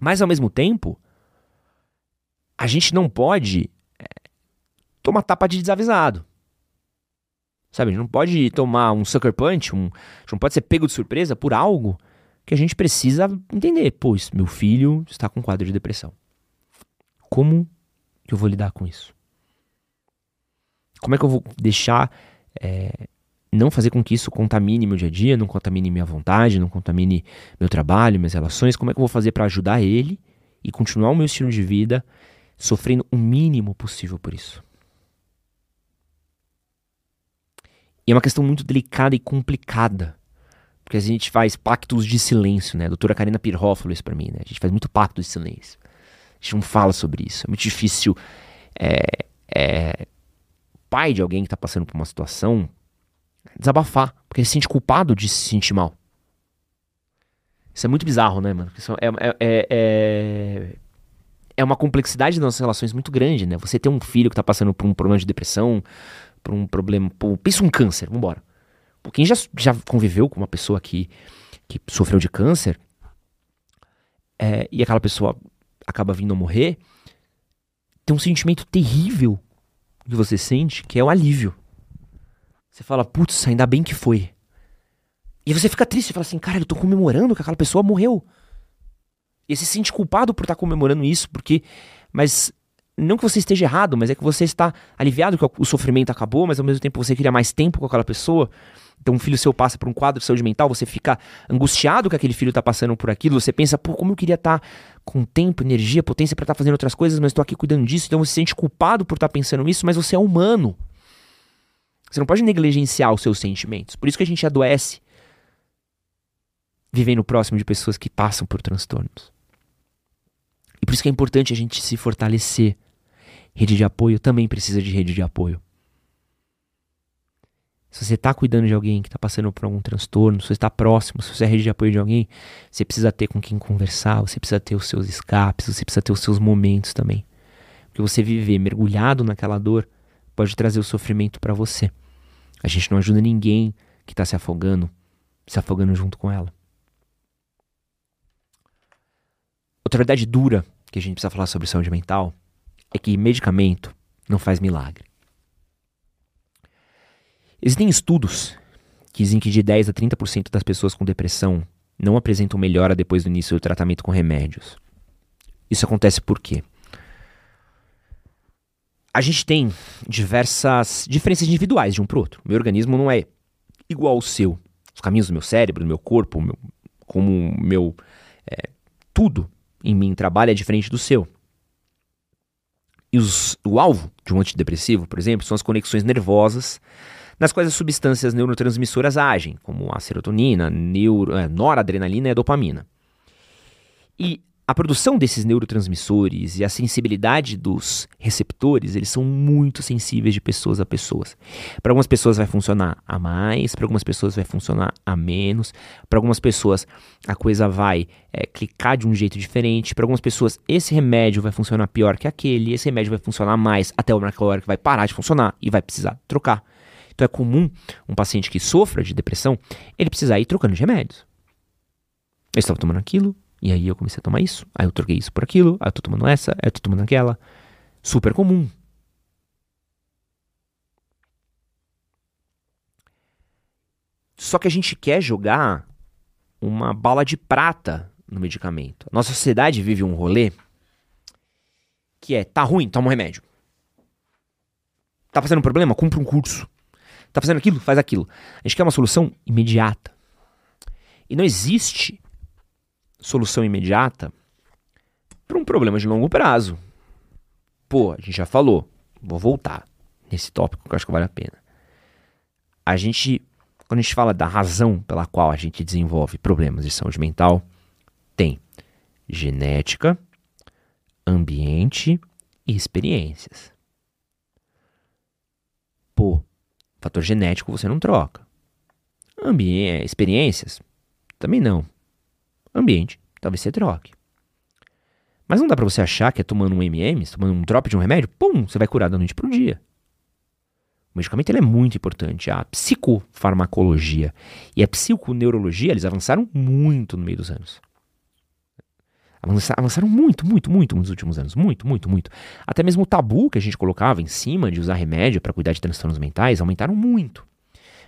Mas 0.00 0.22
ao 0.22 0.28
mesmo 0.28 0.50
tempo, 0.50 0.98
a 2.56 2.66
gente 2.66 2.94
não 2.94 3.08
pode 3.08 3.70
é, 3.98 4.04
tomar 5.02 5.22
tapa 5.22 5.46
de 5.46 5.60
desavisado. 5.60 6.24
Sabe, 7.70 7.90
a 7.90 7.92
gente 7.92 8.00
não 8.00 8.08
pode 8.08 8.50
tomar 8.50 8.92
um 8.92 9.04
sucker 9.04 9.32
punch, 9.32 9.74
um, 9.74 9.90
a 9.92 10.20
gente 10.20 10.32
não 10.32 10.38
pode 10.38 10.54
ser 10.54 10.62
pego 10.62 10.86
de 10.86 10.92
surpresa 10.92 11.36
por 11.36 11.52
algo 11.52 11.98
que 12.46 12.54
a 12.54 12.56
gente 12.56 12.76
precisa 12.76 13.28
entender. 13.52 13.90
Pois, 13.90 14.30
meu 14.30 14.46
filho 14.46 15.04
está 15.10 15.28
com 15.28 15.42
quadro 15.42 15.66
de 15.66 15.72
depressão. 15.72 16.12
Como 17.28 17.68
que 18.26 18.32
eu 18.32 18.38
vou 18.38 18.48
lidar 18.48 18.70
com 18.70 18.86
isso? 18.86 19.12
Como 21.00 21.14
é 21.14 21.18
que 21.18 21.24
eu 21.24 21.28
vou 21.28 21.44
deixar 21.60 22.10
é, 22.62 23.08
não 23.52 23.70
fazer 23.70 23.90
com 23.90 24.02
que 24.02 24.14
isso 24.14 24.30
contamine 24.30 24.86
meu 24.86 24.96
dia 24.96 25.08
a 25.08 25.10
dia, 25.10 25.36
não 25.36 25.46
contamine 25.46 25.90
minha 25.90 26.04
vontade, 26.04 26.60
não 26.60 26.68
contamine 26.68 27.24
meu 27.58 27.68
trabalho, 27.68 28.18
minhas 28.18 28.34
relações. 28.34 28.76
Como 28.76 28.90
é 28.90 28.94
que 28.94 28.98
eu 28.98 29.02
vou 29.02 29.08
fazer 29.08 29.32
para 29.32 29.44
ajudar 29.44 29.82
ele 29.82 30.18
e 30.62 30.70
continuar 30.70 31.10
o 31.10 31.16
meu 31.16 31.26
estilo 31.26 31.50
de 31.50 31.62
vida 31.62 32.04
sofrendo 32.56 33.04
o 33.10 33.16
mínimo 33.16 33.74
possível 33.74 34.18
por 34.18 34.32
isso? 34.32 34.64
E 38.06 38.12
é 38.12 38.14
uma 38.14 38.20
questão 38.20 38.44
muito 38.44 38.62
delicada 38.62 39.16
e 39.16 39.18
complicada. 39.18 40.15
Porque 40.86 40.98
a 40.98 41.00
gente 41.00 41.32
faz 41.32 41.56
pactos 41.56 42.06
de 42.06 42.16
silêncio, 42.16 42.78
né? 42.78 42.84
A 42.86 42.88
doutora 42.90 43.12
Karina 43.12 43.40
Pirhoff 43.40 43.82
falou 43.82 43.92
isso 43.92 44.04
pra 44.04 44.14
mim, 44.14 44.30
né? 44.32 44.38
A 44.44 44.48
gente 44.48 44.60
faz 44.60 44.70
muito 44.70 44.88
pacto 44.88 45.20
de 45.20 45.26
silêncio. 45.26 45.80
A 45.82 46.38
gente 46.40 46.54
não 46.54 46.62
fala 46.62 46.92
sobre 46.92 47.24
isso. 47.26 47.44
É 47.44 47.50
muito 47.50 47.60
difícil. 47.60 48.16
É, 48.78 49.00
é, 49.52 50.06
pai 50.88 51.12
de 51.12 51.20
alguém 51.20 51.42
que 51.42 51.48
tá 51.48 51.56
passando 51.56 51.84
por 51.84 51.96
uma 51.96 52.04
situação 52.04 52.68
desabafar, 53.58 54.14
porque 54.28 54.42
ele 54.42 54.46
se 54.46 54.52
sente 54.52 54.68
culpado 54.68 55.12
de 55.16 55.28
se 55.28 55.48
sentir 55.48 55.74
mal. 55.74 55.92
Isso 57.74 57.84
é 57.84 57.88
muito 57.88 58.06
bizarro, 58.06 58.40
né, 58.40 58.52
mano? 58.52 58.70
Isso 58.78 58.92
é, 58.92 59.08
é, 59.08 59.36
é, 59.40 59.66
é, 59.68 60.76
é 61.56 61.64
uma 61.64 61.74
complexidade 61.74 62.36
das 62.36 62.44
nossas 62.44 62.60
relações 62.60 62.92
muito 62.92 63.10
grande, 63.10 63.44
né? 63.44 63.56
Você 63.56 63.76
ter 63.76 63.88
um 63.88 63.98
filho 63.98 64.30
que 64.30 64.36
tá 64.36 64.42
passando 64.44 64.72
por 64.72 64.86
um 64.86 64.94
problema 64.94 65.18
de 65.18 65.26
depressão, 65.26 65.82
por 66.44 66.54
um 66.54 66.64
problema. 66.64 67.10
Por, 67.18 67.36
pensa 67.38 67.64
um 67.64 67.68
câncer, 67.68 68.08
vambora. 68.08 68.40
Quem 69.12 69.24
já, 69.24 69.34
já 69.56 69.74
conviveu 69.86 70.28
com 70.28 70.40
uma 70.40 70.46
pessoa 70.46 70.80
que, 70.80 71.08
que 71.68 71.80
sofreu 71.88 72.18
de 72.18 72.28
câncer 72.28 72.78
é, 74.38 74.68
e 74.70 74.82
aquela 74.82 75.00
pessoa 75.00 75.36
acaba 75.86 76.12
vindo 76.12 76.32
a 76.32 76.36
morrer, 76.36 76.78
tem 78.04 78.14
um 78.14 78.18
sentimento 78.18 78.64
terrível 78.66 79.38
que 80.04 80.14
você 80.14 80.38
sente, 80.38 80.84
que 80.84 80.98
é 80.98 81.04
o 81.04 81.10
alívio. 81.10 81.54
Você 82.70 82.84
fala, 82.84 83.04
putz, 83.04 83.46
ainda 83.48 83.66
bem 83.66 83.82
que 83.82 83.94
foi. 83.94 84.30
E 85.44 85.54
você 85.54 85.68
fica 85.68 85.86
triste, 85.86 86.08
você 86.08 86.12
fala 86.12 86.22
assim, 86.22 86.38
cara, 86.38 86.58
eu 86.58 86.64
tô 86.64 86.74
comemorando 86.74 87.34
que 87.34 87.40
aquela 87.40 87.56
pessoa 87.56 87.82
morreu. 87.82 88.24
E 89.48 89.56
você 89.56 89.64
se 89.64 89.72
sente 89.72 89.92
culpado 89.92 90.34
por 90.34 90.44
estar 90.44 90.54
tá 90.54 90.60
comemorando 90.60 91.04
isso, 91.04 91.28
porque. 91.30 91.62
Mas. 92.12 92.52
Não 92.98 93.18
que 93.18 93.22
você 93.22 93.38
esteja 93.38 93.66
errado, 93.66 93.94
mas 93.94 94.08
é 94.08 94.14
que 94.14 94.24
você 94.24 94.44
está 94.44 94.72
aliviado 94.96 95.36
que 95.36 95.44
o 95.58 95.64
sofrimento 95.66 96.08
acabou, 96.08 96.46
mas 96.46 96.58
ao 96.58 96.64
mesmo 96.64 96.80
tempo 96.80 97.02
você 97.02 97.14
queria 97.14 97.30
mais 97.30 97.52
tempo 97.52 97.78
com 97.78 97.84
aquela 97.84 98.04
pessoa. 98.04 98.50
Então 99.06 99.14
um 99.14 99.20
filho 99.20 99.38
seu 99.38 99.54
passa 99.54 99.78
por 99.78 99.88
um 99.88 99.92
quadro 99.92 100.18
de 100.18 100.26
saúde 100.26 100.42
mental, 100.42 100.68
você 100.68 100.84
fica 100.84 101.16
angustiado 101.48 102.10
que 102.10 102.16
aquele 102.16 102.32
filho 102.32 102.48
está 102.48 102.60
passando 102.60 102.96
por 102.96 103.08
aquilo, 103.08 103.40
você 103.40 103.52
pensa, 103.52 103.78
pô, 103.78 103.94
como 103.94 104.10
eu 104.10 104.16
queria 104.16 104.34
estar 104.34 104.58
tá 104.58 104.66
com 105.04 105.24
tempo, 105.24 105.62
energia, 105.62 106.02
potência 106.02 106.34
para 106.34 106.42
estar 106.42 106.54
tá 106.54 106.58
fazendo 106.58 106.72
outras 106.72 106.92
coisas, 106.92 107.20
mas 107.20 107.30
estou 107.30 107.40
aqui 107.40 107.54
cuidando 107.54 107.86
disso, 107.86 108.06
então 108.08 108.18
você 108.18 108.30
se 108.30 108.34
sente 108.34 108.52
culpado 108.52 109.04
por 109.04 109.14
estar 109.14 109.28
tá 109.28 109.32
pensando 109.32 109.68
isso, 109.68 109.86
mas 109.86 109.94
você 109.94 110.16
é 110.16 110.18
humano. 110.18 110.76
Você 112.10 112.18
não 112.18 112.26
pode 112.26 112.42
negligenciar 112.42 113.14
os 113.14 113.22
seus 113.22 113.38
sentimentos. 113.38 113.94
Por 113.94 114.08
isso 114.08 114.18
que 114.18 114.24
a 114.24 114.26
gente 114.26 114.44
adoece 114.44 115.00
vivendo 116.92 117.22
próximo 117.22 117.58
de 117.58 117.64
pessoas 117.64 117.96
que 117.96 118.10
passam 118.10 118.44
por 118.44 118.60
transtornos. 118.60 119.32
E 120.82 120.84
por 120.84 120.94
isso 120.94 121.02
que 121.02 121.08
é 121.08 121.12
importante 121.12 121.52
a 121.52 121.56
gente 121.56 121.80
se 121.80 121.96
fortalecer. 121.96 122.76
Rede 123.54 123.76
de 123.76 123.84
apoio 123.84 124.18
também 124.18 124.48
precisa 124.48 124.82
de 124.82 124.90
rede 124.90 125.14
de 125.14 125.22
apoio. 125.22 125.60
Se 127.96 128.04
você 128.04 128.12
está 128.12 128.34
cuidando 128.34 128.66
de 128.66 128.74
alguém 128.74 129.00
que 129.00 129.08
está 129.08 129.18
passando 129.18 129.50
por 129.50 129.64
algum 129.64 129.80
transtorno, 129.80 130.38
se 130.38 130.48
você 130.48 130.52
está 130.52 130.68
próximo, 130.68 131.22
se 131.22 131.34
você 131.34 131.44
é 131.44 131.46
rede 131.46 131.62
de 131.62 131.70
apoio 131.70 131.90
de 131.90 131.98
alguém, 131.98 132.28
você 132.70 132.84
precisa 132.84 133.10
ter 133.10 133.26
com 133.26 133.40
quem 133.40 133.58
conversar, 133.58 134.20
você 134.20 134.38
precisa 134.38 134.60
ter 134.60 134.74
os 134.74 134.86
seus 134.86 135.08
escapes, 135.08 135.74
você 135.74 135.82
precisa 135.82 136.02
ter 136.02 136.12
os 136.12 136.20
seus 136.20 136.38
momentos 136.38 136.92
também. 136.92 137.24
Porque 137.86 138.02
você 138.02 138.22
viver 138.22 138.58
mergulhado 138.58 139.24
naquela 139.24 139.56
dor 139.58 139.88
pode 140.34 140.54
trazer 140.54 140.78
o 140.78 140.84
sofrimento 140.84 141.40
para 141.40 141.54
você. 141.54 141.90
A 142.62 142.68
gente 142.68 142.90
não 142.90 142.98
ajuda 142.98 143.18
ninguém 143.18 143.74
que 144.04 144.12
está 144.12 144.26
se 144.26 144.36
afogando, 144.36 144.90
se 145.46 145.58
afogando 145.58 145.94
junto 145.94 146.18
com 146.18 146.30
ela. 146.30 146.52
Outra 149.82 149.96
verdade 149.96 150.26
dura 150.26 150.66
que 150.92 150.98
a 150.98 151.02
gente 151.02 151.14
precisa 151.14 151.30
falar 151.30 151.46
sobre 151.46 151.66
saúde 151.66 151.90
mental 151.90 152.34
é 152.92 152.98
que 152.98 153.16
medicamento 153.16 153.90
não 154.28 154.38
faz 154.38 154.60
milagre. 154.60 155.06
Existem 157.66 157.88
estudos 157.88 158.56
que 159.12 159.24
dizem 159.24 159.40
que 159.40 159.50
de 159.50 159.60
10 159.60 159.88
a 159.88 159.92
30% 159.92 160.50
das 160.52 160.62
pessoas 160.62 160.94
com 160.94 161.04
depressão 161.04 161.66
não 161.98 162.16
apresentam 162.16 162.60
melhora 162.60 162.94
depois 162.94 163.24
do 163.24 163.28
início 163.28 163.56
do 163.56 163.60
tratamento 163.60 164.04
com 164.04 164.12
remédios. 164.12 164.76
Isso 165.68 165.84
acontece 165.84 166.20
por 166.20 166.38
quê? 166.38 166.62
a 169.16 169.20
gente 169.22 169.46
tem 169.46 169.72
diversas 170.06 171.06
diferenças 171.08 171.48
individuais 171.48 171.94
de 171.94 172.02
um 172.02 172.06
para 172.06 172.18
outro. 172.18 172.42
Meu 172.44 172.54
organismo 172.54 172.98
não 172.98 173.10
é 173.10 173.24
igual 173.88 174.12
ao 174.12 174.20
seu. 174.20 174.58
Os 174.94 175.00
caminhos 175.00 175.28
do 175.28 175.32
meu 175.32 175.40
cérebro, 175.40 175.82
do 175.82 175.88
meu 175.88 175.96
corpo, 175.96 176.38
meu, 176.38 176.54
como 177.06 177.56
meu 177.58 177.96
é, 178.46 178.68
tudo 179.14 179.50
em 179.82 179.94
mim 179.94 180.14
trabalha 180.14 180.50
é 180.50 180.54
diferente 180.54 180.90
do 180.90 180.98
seu. 180.98 181.26
E 183.10 183.16
os, 183.16 183.56
o 183.66 183.80
alvo 183.80 184.12
de 184.22 184.34
um 184.34 184.40
antidepressivo, 184.40 185.06
por 185.06 185.18
exemplo, 185.18 185.46
são 185.46 185.54
as 185.54 185.62
conexões 185.62 186.04
nervosas 186.04 186.78
nas 187.38 187.52
quais 187.52 187.68
as 187.68 187.74
substâncias 187.74 188.34
neurotransmissoras 188.34 189.16
agem, 189.16 189.56
como 189.62 189.90
a 189.92 190.00
serotonina, 190.00 190.70
neuro, 190.70 191.36
é, 191.36 191.48
noradrenalina 191.48 192.28
e 192.28 192.30
a 192.30 192.34
dopamina. 192.34 192.86
E 194.18 194.40
a 194.68 194.74
produção 194.74 195.16
desses 195.16 195.44
neurotransmissores 195.44 196.58
e 196.58 196.64
a 196.64 196.68
sensibilidade 196.68 197.56
dos 197.56 198.08
receptores, 198.18 198.96
eles 198.96 199.08
são 199.08 199.22
muito 199.22 199.80
sensíveis 199.80 200.34
de 200.34 200.40
pessoas 200.40 200.80
a 200.80 200.84
pessoas. 200.84 201.36
Para 201.80 201.92
algumas 201.92 202.08
pessoas 202.08 202.36
vai 202.36 202.46
funcionar 202.46 202.98
a 203.06 203.16
mais, 203.16 203.76
para 203.76 203.84
algumas 203.84 204.02
pessoas 204.02 204.34
vai 204.34 204.44
funcionar 204.44 204.92
a 205.04 205.14
menos, 205.14 205.72
para 206.10 206.18
algumas 206.18 206.40
pessoas 206.40 206.84
a 207.28 207.36
coisa 207.36 207.68
vai 207.68 208.08
é, 208.32 208.44
clicar 208.44 208.96
de 208.96 209.06
um 209.06 209.14
jeito 209.14 209.38
diferente, 209.38 209.94
para 209.94 210.02
algumas 210.02 210.20
pessoas 210.20 210.58
esse 210.66 210.92
remédio 210.92 211.40
vai 211.40 211.52
funcionar 211.52 211.86
pior 211.86 212.16
que 212.16 212.26
aquele, 212.26 212.72
esse 212.72 212.86
remédio 212.86 213.10
vai 213.10 213.20
funcionar 213.20 213.56
mais 213.56 213.92
até 213.96 214.12
uma 214.12 214.32
hora 214.36 214.60
que 214.60 214.66
vai 214.66 214.76
parar 214.76 215.06
de 215.06 215.14
funcionar 215.14 215.54
e 215.62 215.70
vai 215.70 215.80
precisar 215.80 216.18
trocar. 216.26 216.64
Então 217.16 217.24
é 217.24 217.28
comum 217.28 217.70
um 218.06 218.14
paciente 218.14 218.50
que 218.50 218.60
sofra 218.60 219.02
de 219.02 219.14
depressão, 219.14 219.58
ele 219.98 220.10
precisar 220.10 220.38
ir 220.38 220.44
trocando 220.44 220.74
de 220.74 220.80
remédios. 220.80 221.26
Eu 222.54 222.60
estava 222.60 222.78
tomando 222.78 222.98
aquilo, 222.98 223.34
e 223.60 223.72
aí 223.72 223.88
eu 223.88 223.96
comecei 223.96 224.18
a 224.18 224.22
tomar 224.22 224.40
isso, 224.40 224.66
aí 224.74 224.86
eu 224.86 224.92
troquei 224.92 225.16
isso 225.16 225.32
por 225.32 225.42
aquilo, 225.42 225.78
aí 225.80 225.88
eu 225.88 225.92
tô 225.92 226.02
tomando 226.02 226.26
essa, 226.26 226.52
aí 226.52 226.66
eu 226.66 226.70
tô 226.70 226.80
tomando 226.80 227.02
aquela. 227.02 227.38
Super 228.02 228.34
comum. 228.34 228.68
Só 234.36 234.58
que 234.58 234.68
a 234.68 234.70
gente 234.70 234.94
quer 234.94 235.22
jogar 235.22 235.88
uma 236.60 236.92
bala 236.92 237.24
de 237.24 237.38
prata 237.38 238.12
no 238.30 238.38
medicamento. 238.38 239.06
Nossa 239.10 239.32
sociedade 239.32 239.82
vive 239.82 240.04
um 240.04 240.14
rolê 240.14 240.52
que 242.20 242.34
é, 242.34 242.44
tá 242.44 242.62
ruim, 242.62 242.90
toma 242.90 243.06
um 243.06 243.10
remédio. 243.10 243.42
Tá 245.32 245.40
fazendo 245.40 245.58
um 245.58 245.62
problema? 245.62 245.94
Cumpre 245.94 246.20
um 246.20 246.24
curso. 246.24 246.68
Tá 247.36 247.42
fazendo 247.42 247.58
aquilo? 247.58 247.78
Faz 247.78 247.98
aquilo. 247.98 248.26
A 248.64 248.66
gente 248.66 248.74
quer 248.74 248.82
uma 248.82 248.90
solução 248.90 249.30
imediata. 249.44 250.10
E 251.28 251.36
não 251.36 251.44
existe 251.44 252.18
solução 253.20 253.62
imediata 253.62 254.32
para 255.46 255.58
um 255.58 255.64
problema 255.66 255.98
de 255.98 256.08
longo 256.08 256.30
prazo. 256.30 256.78
Pô, 257.90 258.12
a 258.12 258.16
gente 258.16 258.32
já 258.32 258.46
falou. 258.46 258.88
Vou 259.22 259.38
voltar 259.38 259.86
nesse 260.32 260.50
tópico 260.50 260.84
que 260.84 260.94
eu 260.94 260.96
acho 260.96 261.04
que 261.04 261.12
vale 261.12 261.26
a 261.26 261.28
pena. 261.28 261.62
A 262.86 262.96
gente, 262.96 263.46
quando 263.86 263.98
a 263.98 264.02
gente 264.02 264.14
fala 264.14 264.32
da 264.32 264.46
razão 264.46 265.02
pela 265.02 265.26
qual 265.26 265.50
a 265.50 265.56
gente 265.56 265.84
desenvolve 265.84 266.38
problemas 266.38 266.86
de 266.86 266.90
saúde 266.90 267.20
mental, 267.20 267.62
tem 268.34 268.58
genética, 269.28 270.18
ambiente 271.26 272.18
e 272.66 272.74
experiências. 272.74 273.74
Pô, 276.14 276.42
fator 277.06 277.22
genético 277.22 277.72
você 277.72 277.88
não 277.88 277.98
troca. 277.98 278.46
Ambiente, 279.42 280.04
experiências 280.04 280.80
também 281.38 281.60
não. 281.60 281.84
Ambiente, 282.74 283.18
talvez 283.40 283.60
você 283.60 283.70
troque. 283.70 284.12
Mas 285.48 285.60
não 285.60 285.68
dá 285.68 285.76
para 285.76 285.84
você 285.84 286.02
achar 286.02 286.32
que 286.32 286.40
é 286.40 286.44
tomando 286.44 286.74
um 286.74 286.82
MM, 286.82 287.24
tomando 287.26 287.52
um 287.52 287.62
drop 287.62 287.88
de 287.88 287.96
um 287.96 288.00
remédio, 288.00 288.28
pum, 288.28 288.66
você 288.66 288.78
vai 288.78 288.88
curar 288.88 289.08
da 289.08 289.16
noite 289.16 289.34
pro 289.34 289.48
dia. 289.48 289.80
O 291.14 291.18
medicamento 291.18 291.48
ele 291.48 291.58
é 291.58 291.62
muito 291.62 291.96
importante. 291.96 292.50
A 292.50 292.64
psicofarmacologia 292.64 294.34
e 294.76 294.82
a 294.82 294.88
psiconeurologia, 294.88 295.92
eles 295.92 296.04
avançaram 296.04 296.48
muito 296.52 297.16
no 297.16 297.24
meio 297.24 297.38
dos 297.38 297.50
anos. 297.50 297.80
Avançaram 299.76 300.08
muito, 300.08 300.44
muito, 300.44 300.70
muito 300.70 300.96
nos 300.96 301.08
últimos 301.08 301.38
anos. 301.38 301.54
Muito, 301.54 301.86
muito, 301.86 302.08
muito. 302.08 302.30
Até 302.66 302.82
mesmo 302.82 303.02
o 303.02 303.06
tabu 303.06 303.48
que 303.48 303.58
a 303.58 303.60
gente 303.60 303.78
colocava 303.78 304.20
em 304.20 304.26
cima 304.26 304.70
de 304.70 304.80
usar 304.80 304.94
remédio 304.94 305.40
para 305.40 305.52
cuidar 305.52 305.72
de 305.72 305.80
transtornos 305.80 306.18
mentais 306.18 306.60
aumentaram 306.60 306.94
muito. 306.94 307.46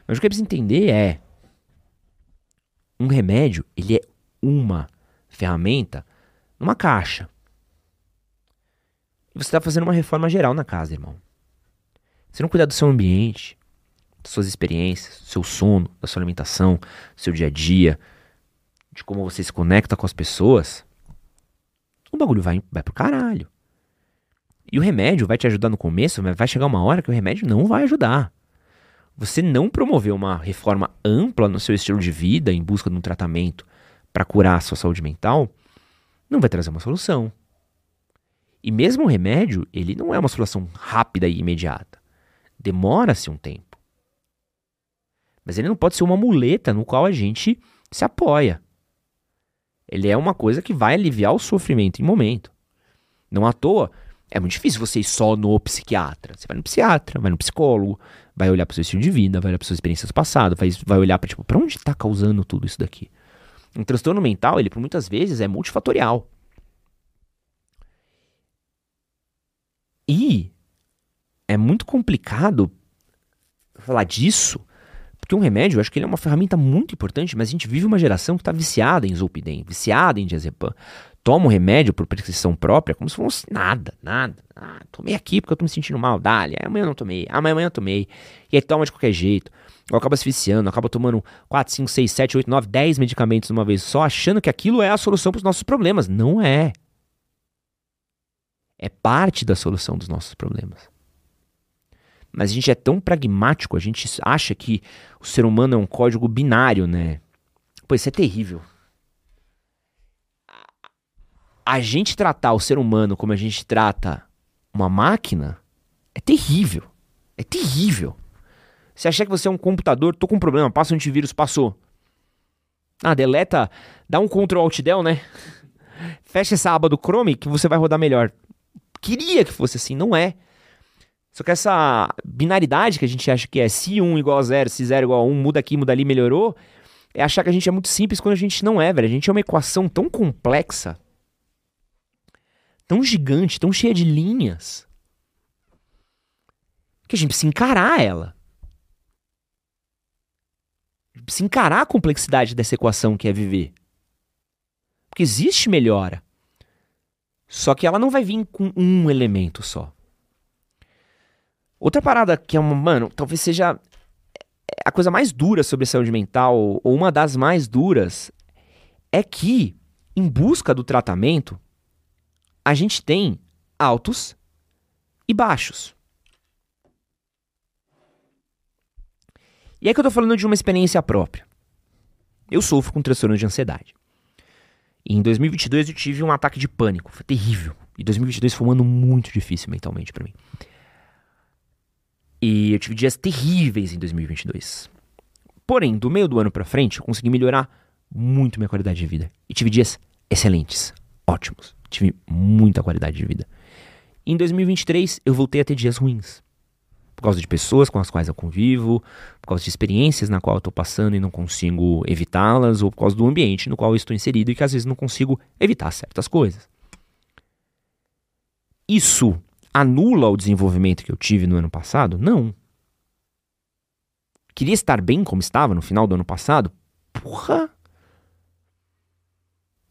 Mas 0.06 0.18
o 0.18 0.20
que 0.20 0.26
eu 0.26 0.30
preciso 0.30 0.44
entender 0.44 0.90
é: 0.90 1.20
um 2.98 3.06
remédio, 3.06 3.64
ele 3.76 3.96
é 3.96 4.00
uma 4.42 4.88
ferramenta 5.28 6.04
numa 6.58 6.74
caixa. 6.74 7.28
E 9.34 9.38
você 9.38 9.48
está 9.48 9.60
fazendo 9.60 9.84
uma 9.84 9.92
reforma 9.92 10.28
geral 10.28 10.52
na 10.54 10.64
casa, 10.64 10.92
irmão. 10.92 11.14
Se 12.32 12.42
não 12.42 12.48
cuidar 12.48 12.66
do 12.66 12.74
seu 12.74 12.88
ambiente, 12.88 13.56
das 14.22 14.32
suas 14.32 14.48
experiências, 14.48 15.20
do 15.20 15.26
seu 15.26 15.44
sono, 15.44 15.88
da 16.00 16.08
sua 16.08 16.20
alimentação, 16.20 16.76
do 16.76 17.20
seu 17.20 17.32
dia 17.32 17.46
a 17.46 17.50
dia, 17.50 17.98
de 18.92 19.04
como 19.04 19.22
você 19.22 19.44
se 19.44 19.52
conecta 19.52 19.96
com 19.96 20.04
as 20.04 20.12
pessoas, 20.12 20.84
o 22.12 22.16
bagulho 22.16 22.42
vai, 22.42 22.62
vai 22.70 22.82
pro 22.82 22.94
caralho. 22.94 23.48
E 24.70 24.78
o 24.78 24.82
remédio 24.82 25.26
vai 25.26 25.38
te 25.38 25.46
ajudar 25.46 25.68
no 25.68 25.76
começo, 25.76 26.22
mas 26.22 26.36
vai 26.36 26.46
chegar 26.46 26.66
uma 26.66 26.82
hora 26.82 27.02
que 27.02 27.10
o 27.10 27.14
remédio 27.14 27.48
não 27.48 27.66
vai 27.66 27.84
ajudar. 27.84 28.32
Você 29.16 29.42
não 29.42 29.68
promover 29.68 30.12
uma 30.12 30.36
reforma 30.36 30.90
ampla 31.04 31.48
no 31.48 31.58
seu 31.58 31.74
estilo 31.74 31.98
de 31.98 32.10
vida 32.10 32.52
em 32.52 32.62
busca 32.62 32.88
de 32.88 32.96
um 32.96 33.00
tratamento 33.00 33.66
para 34.12 34.24
curar 34.24 34.56
a 34.56 34.60
sua 34.60 34.76
saúde 34.76 35.02
mental, 35.02 35.52
não 36.28 36.40
vai 36.40 36.48
trazer 36.48 36.70
uma 36.70 36.80
solução. 36.80 37.32
E 38.62 38.70
mesmo 38.70 39.04
o 39.04 39.06
remédio, 39.06 39.66
ele 39.72 39.94
não 39.94 40.14
é 40.14 40.18
uma 40.18 40.28
solução 40.28 40.68
rápida 40.74 41.26
e 41.26 41.38
imediata. 41.38 41.98
Demora-se 42.58 43.30
um 43.30 43.36
tempo. 43.36 43.78
Mas 45.44 45.58
ele 45.58 45.68
não 45.68 45.76
pode 45.76 45.96
ser 45.96 46.04
uma 46.04 46.16
muleta 46.16 46.74
no 46.74 46.84
qual 46.84 47.06
a 47.06 47.12
gente 47.12 47.58
se 47.90 48.04
apoia. 48.04 48.60
Ele 49.88 50.08
é 50.08 50.16
uma 50.16 50.34
coisa 50.34 50.60
que 50.60 50.74
vai 50.74 50.94
aliviar 50.94 51.32
o 51.32 51.38
sofrimento 51.38 52.00
em 52.00 52.04
momento. 52.04 52.52
Não 53.30 53.46
à 53.46 53.52
toa, 53.52 53.90
é 54.30 54.38
muito 54.38 54.52
difícil 54.52 54.78
você 54.78 55.00
ir 55.00 55.04
só 55.04 55.34
no 55.36 55.58
psiquiatra. 55.60 56.34
Você 56.36 56.46
vai 56.46 56.56
no 56.56 56.62
psiquiatra, 56.62 57.20
vai 57.20 57.30
no 57.30 57.38
psicólogo, 57.38 57.98
vai 58.36 58.50
olhar 58.50 58.66
para 58.66 58.72
o 58.72 58.74
seu 58.74 58.82
estilo 58.82 59.02
de 59.02 59.10
vida, 59.10 59.40
vai 59.40 59.50
olhar 59.50 59.58
para 59.58 59.66
suas 59.66 59.78
experiências 59.78 60.12
passadas, 60.12 60.58
vai, 60.58 60.70
vai 60.86 60.98
olhar 60.98 61.18
para 61.18 61.28
tipo, 61.28 61.42
para 61.42 61.58
onde 61.58 61.76
está 61.76 61.94
causando 61.94 62.44
tudo 62.44 62.66
isso 62.66 62.78
daqui. 62.78 63.10
Um 63.76 63.84
transtorno 63.84 64.20
mental, 64.20 64.60
ele 64.60 64.70
por 64.70 64.80
muitas 64.80 65.08
vezes 65.08 65.40
é 65.40 65.48
multifatorial. 65.48 66.28
E 70.06 70.52
é 71.46 71.56
muito 71.56 71.84
complicado 71.84 72.70
falar 73.74 74.04
disso, 74.04 74.60
porque 75.28 75.36
um 75.36 75.40
remédio, 75.40 75.76
eu 75.76 75.82
acho 75.82 75.92
que 75.92 75.98
ele 75.98 76.04
é 76.04 76.08
uma 76.08 76.16
ferramenta 76.16 76.56
muito 76.56 76.94
importante, 76.94 77.36
mas 77.36 77.48
a 77.48 77.50
gente 77.50 77.68
vive 77.68 77.84
uma 77.84 77.98
geração 77.98 78.38
que 78.38 78.40
está 78.40 78.50
viciada 78.50 79.06
em 79.06 79.14
Zolpidem, 79.14 79.62
viciada 79.62 80.18
em 80.18 80.24
diazepam. 80.24 80.72
Toma 81.22 81.44
um 81.44 81.48
remédio 81.48 81.92
por 81.92 82.06
prescrição 82.06 82.56
própria 82.56 82.94
como 82.94 83.10
se 83.10 83.16
fosse 83.16 83.46
nada, 83.52 83.92
nada. 84.02 84.42
Ah, 84.56 84.80
tomei 84.90 85.14
aqui 85.14 85.42
porque 85.42 85.52
eu 85.52 85.56
tô 85.58 85.66
me 85.66 85.68
sentindo 85.68 85.98
mal, 85.98 86.18
dale. 86.18 86.56
Amanhã 86.64 86.84
eu 86.84 86.86
não 86.86 86.94
tomei, 86.94 87.26
amanhã 87.28 87.66
eu 87.66 87.70
tomei. 87.70 88.08
E 88.50 88.56
aí 88.56 88.62
toma 88.62 88.86
de 88.86 88.90
qualquer 88.90 89.12
jeito. 89.12 89.52
Ou 89.92 89.98
acaba 89.98 90.16
se 90.16 90.24
viciando, 90.24 90.66
acaba 90.70 90.88
tomando 90.88 91.22
4, 91.46 91.74
5, 91.74 91.90
6, 91.90 92.10
7, 92.10 92.36
8, 92.38 92.48
9, 92.48 92.66
10 92.66 92.98
medicamentos 92.98 93.48
de 93.48 93.52
uma 93.52 93.66
vez 93.66 93.82
só, 93.82 94.04
achando 94.04 94.40
que 94.40 94.48
aquilo 94.48 94.80
é 94.80 94.88
a 94.88 94.96
solução 94.96 95.30
para 95.30 95.40
os 95.40 95.44
nossos 95.44 95.62
problemas. 95.62 96.08
Não 96.08 96.40
é. 96.40 96.72
É 98.78 98.88
parte 98.88 99.44
da 99.44 99.54
solução 99.54 99.98
dos 99.98 100.08
nossos 100.08 100.32
problemas. 100.32 100.88
Mas 102.32 102.50
a 102.50 102.54
gente 102.54 102.70
é 102.70 102.74
tão 102.74 103.00
pragmático, 103.00 103.76
a 103.76 103.80
gente 103.80 104.08
acha 104.22 104.54
que 104.54 104.82
o 105.20 105.24
ser 105.24 105.44
humano 105.44 105.74
é 105.74 105.78
um 105.78 105.86
código 105.86 106.28
binário, 106.28 106.86
né? 106.86 107.20
Pô, 107.86 107.94
isso 107.94 108.08
é 108.08 108.12
terrível. 108.12 108.60
A 111.64 111.80
gente 111.80 112.16
tratar 112.16 112.52
o 112.52 112.60
ser 112.60 112.78
humano 112.78 113.16
como 113.16 113.32
a 113.32 113.36
gente 113.36 113.64
trata 113.64 114.24
uma 114.72 114.88
máquina 114.88 115.58
é 116.14 116.20
terrível. 116.20 116.84
É 117.36 117.42
terrível. 117.42 118.16
Você 118.94 119.06
achar 119.06 119.24
que 119.24 119.30
você 119.30 119.46
é 119.46 119.50
um 119.50 119.56
computador, 119.56 120.14
tô 120.16 120.26
com 120.26 120.36
um 120.36 120.40
problema, 120.40 120.70
passa 120.70 120.92
um 120.92 120.96
antivírus, 120.96 121.32
passou. 121.32 121.78
Ah, 123.02 123.14
deleta, 123.14 123.70
dá 124.08 124.18
um 124.18 124.26
Ctrl 124.26 124.58
Alt 124.58 124.80
Del, 124.80 125.04
né? 125.04 125.20
Fecha 126.24 126.54
essa 126.54 126.72
aba 126.72 126.88
do 126.88 126.98
Chrome 126.98 127.36
que 127.36 127.48
você 127.48 127.68
vai 127.68 127.78
rodar 127.78 127.98
melhor. 127.98 128.32
Queria 129.00 129.44
que 129.44 129.52
fosse 129.52 129.76
assim, 129.76 129.94
não 129.94 130.16
é. 130.16 130.34
Só 131.38 131.44
que 131.44 131.52
essa 131.52 132.12
binaridade 132.24 132.98
que 132.98 133.04
a 133.04 133.08
gente 133.08 133.30
acha 133.30 133.46
que 133.46 133.60
é 133.60 133.68
se 133.68 134.00
1 134.00 134.18
igual 134.18 134.38
a 134.38 134.42
0, 134.42 134.68
se 134.68 134.84
0 134.84 135.06
igual 135.06 135.20
a 135.20 135.24
1, 135.24 135.34
muda 135.34 135.60
aqui, 135.60 135.76
muda 135.76 135.92
ali, 135.92 136.04
melhorou, 136.04 136.56
é 137.14 137.22
achar 137.22 137.44
que 137.44 137.48
a 137.48 137.52
gente 137.52 137.68
é 137.68 137.70
muito 137.70 137.86
simples 137.86 138.18
quando 138.18 138.32
a 138.32 138.36
gente 138.36 138.64
não 138.64 138.82
é, 138.82 138.92
velho. 138.92 139.06
A 139.06 139.10
gente 139.10 139.30
é 139.30 139.32
uma 139.32 139.38
equação 139.38 139.88
tão 139.88 140.10
complexa, 140.10 140.98
tão 142.88 143.04
gigante, 143.04 143.60
tão 143.60 143.72
cheia 143.72 143.94
de 143.94 144.02
linhas, 144.02 144.84
que 147.06 147.14
a 147.14 147.18
gente 147.18 147.28
precisa 147.28 147.46
encarar 147.46 148.00
ela. 148.00 148.34
A 151.14 151.18
gente 151.18 151.24
precisa 151.24 151.44
encarar 151.44 151.82
a 151.82 151.86
complexidade 151.86 152.52
dessa 152.52 152.74
equação 152.74 153.16
que 153.16 153.28
é 153.28 153.32
viver. 153.32 153.72
Porque 155.08 155.22
existe 155.22 155.70
melhora. 155.70 156.20
Só 157.46 157.76
que 157.76 157.86
ela 157.86 157.96
não 157.96 158.10
vai 158.10 158.24
vir 158.24 158.44
com 158.46 158.72
um 158.76 159.08
elemento 159.08 159.62
só. 159.62 159.94
Outra 161.80 162.02
parada 162.02 162.36
que 162.36 162.56
é 162.56 162.60
uma, 162.60 162.74
mano, 162.74 163.08
talvez 163.08 163.40
seja 163.40 163.78
a 164.84 164.92
coisa 164.92 165.10
mais 165.10 165.32
dura 165.32 165.62
sobre 165.62 165.86
saúde 165.86 166.10
mental, 166.10 166.80
ou 166.82 166.94
uma 166.94 167.12
das 167.12 167.36
mais 167.36 167.68
duras, 167.68 168.30
é 169.12 169.22
que, 169.22 169.76
em 170.16 170.28
busca 170.28 170.74
do 170.74 170.82
tratamento, 170.82 171.58
a 172.64 172.74
gente 172.74 173.02
tem 173.02 173.38
altos 173.78 174.36
e 175.28 175.34
baixos. 175.34 175.94
E 179.80 179.88
é 179.88 179.94
que 179.94 180.00
eu 180.00 180.04
tô 180.04 180.10
falando 180.10 180.36
de 180.36 180.44
uma 180.44 180.54
experiência 180.54 181.00
própria. 181.02 181.46
Eu 182.50 182.60
sofro 182.60 182.92
com 182.92 183.02
transtorno 183.02 183.36
de 183.36 183.46
ansiedade. 183.46 183.94
E 185.08 185.14
em 185.14 185.22
2022 185.22 185.88
eu 185.88 185.94
tive 185.94 186.22
um 186.22 186.32
ataque 186.32 186.58
de 186.58 186.66
pânico, 186.66 187.12
foi 187.12 187.24
terrível. 187.24 187.74
E 187.96 188.02
2022 188.02 188.54
foi 188.54 188.66
um 188.66 188.72
ano 188.72 188.84
muito 188.84 189.32
difícil 189.32 189.70
mentalmente 189.70 190.12
para 190.12 190.24
mim. 190.24 190.34
E 192.40 192.72
eu 192.72 192.78
tive 192.78 192.94
dias 192.94 193.16
terríveis 193.16 193.92
em 193.92 193.98
2022. 193.98 194.88
Porém, 195.66 195.98
do 195.98 196.08
meio 196.08 196.28
do 196.28 196.38
ano 196.38 196.50
para 196.50 196.64
frente, 196.64 196.98
eu 196.98 197.04
consegui 197.04 197.28
melhorar 197.28 197.68
muito 198.14 198.58
minha 198.58 198.68
qualidade 198.68 198.98
de 198.98 199.06
vida. 199.06 199.30
E 199.48 199.54
tive 199.54 199.68
dias 199.68 199.98
excelentes, 200.30 200.94
ótimos. 201.26 201.76
Tive 201.90 202.14
muita 202.26 202.82
qualidade 202.82 203.16
de 203.16 203.24
vida. 203.24 203.46
Em 204.24 204.36
2023, 204.36 205.20
eu 205.24 205.34
voltei 205.34 205.60
a 205.60 205.64
ter 205.64 205.74
dias 205.74 205.96
ruins. 205.96 206.42
Por 207.16 207.22
causa 207.22 207.40
de 207.40 207.46
pessoas 207.48 207.90
com 207.90 207.98
as 207.98 208.10
quais 208.10 208.28
eu 208.28 208.34
convivo, 208.34 209.02
por 209.40 209.48
causa 209.48 209.64
de 209.64 209.70
experiências 209.70 210.30
na 210.30 210.40
qual 210.40 210.56
eu 210.56 210.58
estou 210.58 210.72
passando 210.72 211.16
e 211.16 211.20
não 211.20 211.30
consigo 211.30 212.04
evitá-las, 212.06 212.80
ou 212.80 212.90
por 212.90 212.98
causa 212.98 213.16
do 213.16 213.26
ambiente 213.26 213.68
no 213.68 213.76
qual 213.76 213.90
eu 213.90 213.96
estou 213.96 214.14
inserido 214.14 214.50
e 214.50 214.54
que 214.54 214.62
às 214.62 214.72
vezes 214.72 214.86
não 214.86 214.94
consigo 214.94 215.40
evitar 215.58 215.90
certas 215.90 216.28
coisas. 216.28 216.68
Isso 218.88 219.36
anula 219.72 220.28
o 220.28 220.36
desenvolvimento 220.36 221.04
que 221.04 221.12
eu 221.12 221.16
tive 221.16 221.46
no 221.46 221.56
ano 221.56 221.70
passado? 221.70 222.18
Não. 222.18 222.54
Queria 224.54 224.74
estar 224.74 225.00
bem 225.00 225.22
como 225.22 225.40
estava 225.40 225.74
no 225.74 225.82
final 225.82 226.06
do 226.06 226.14
ano 226.14 226.24
passado? 226.24 226.72
Porra! 227.12 227.70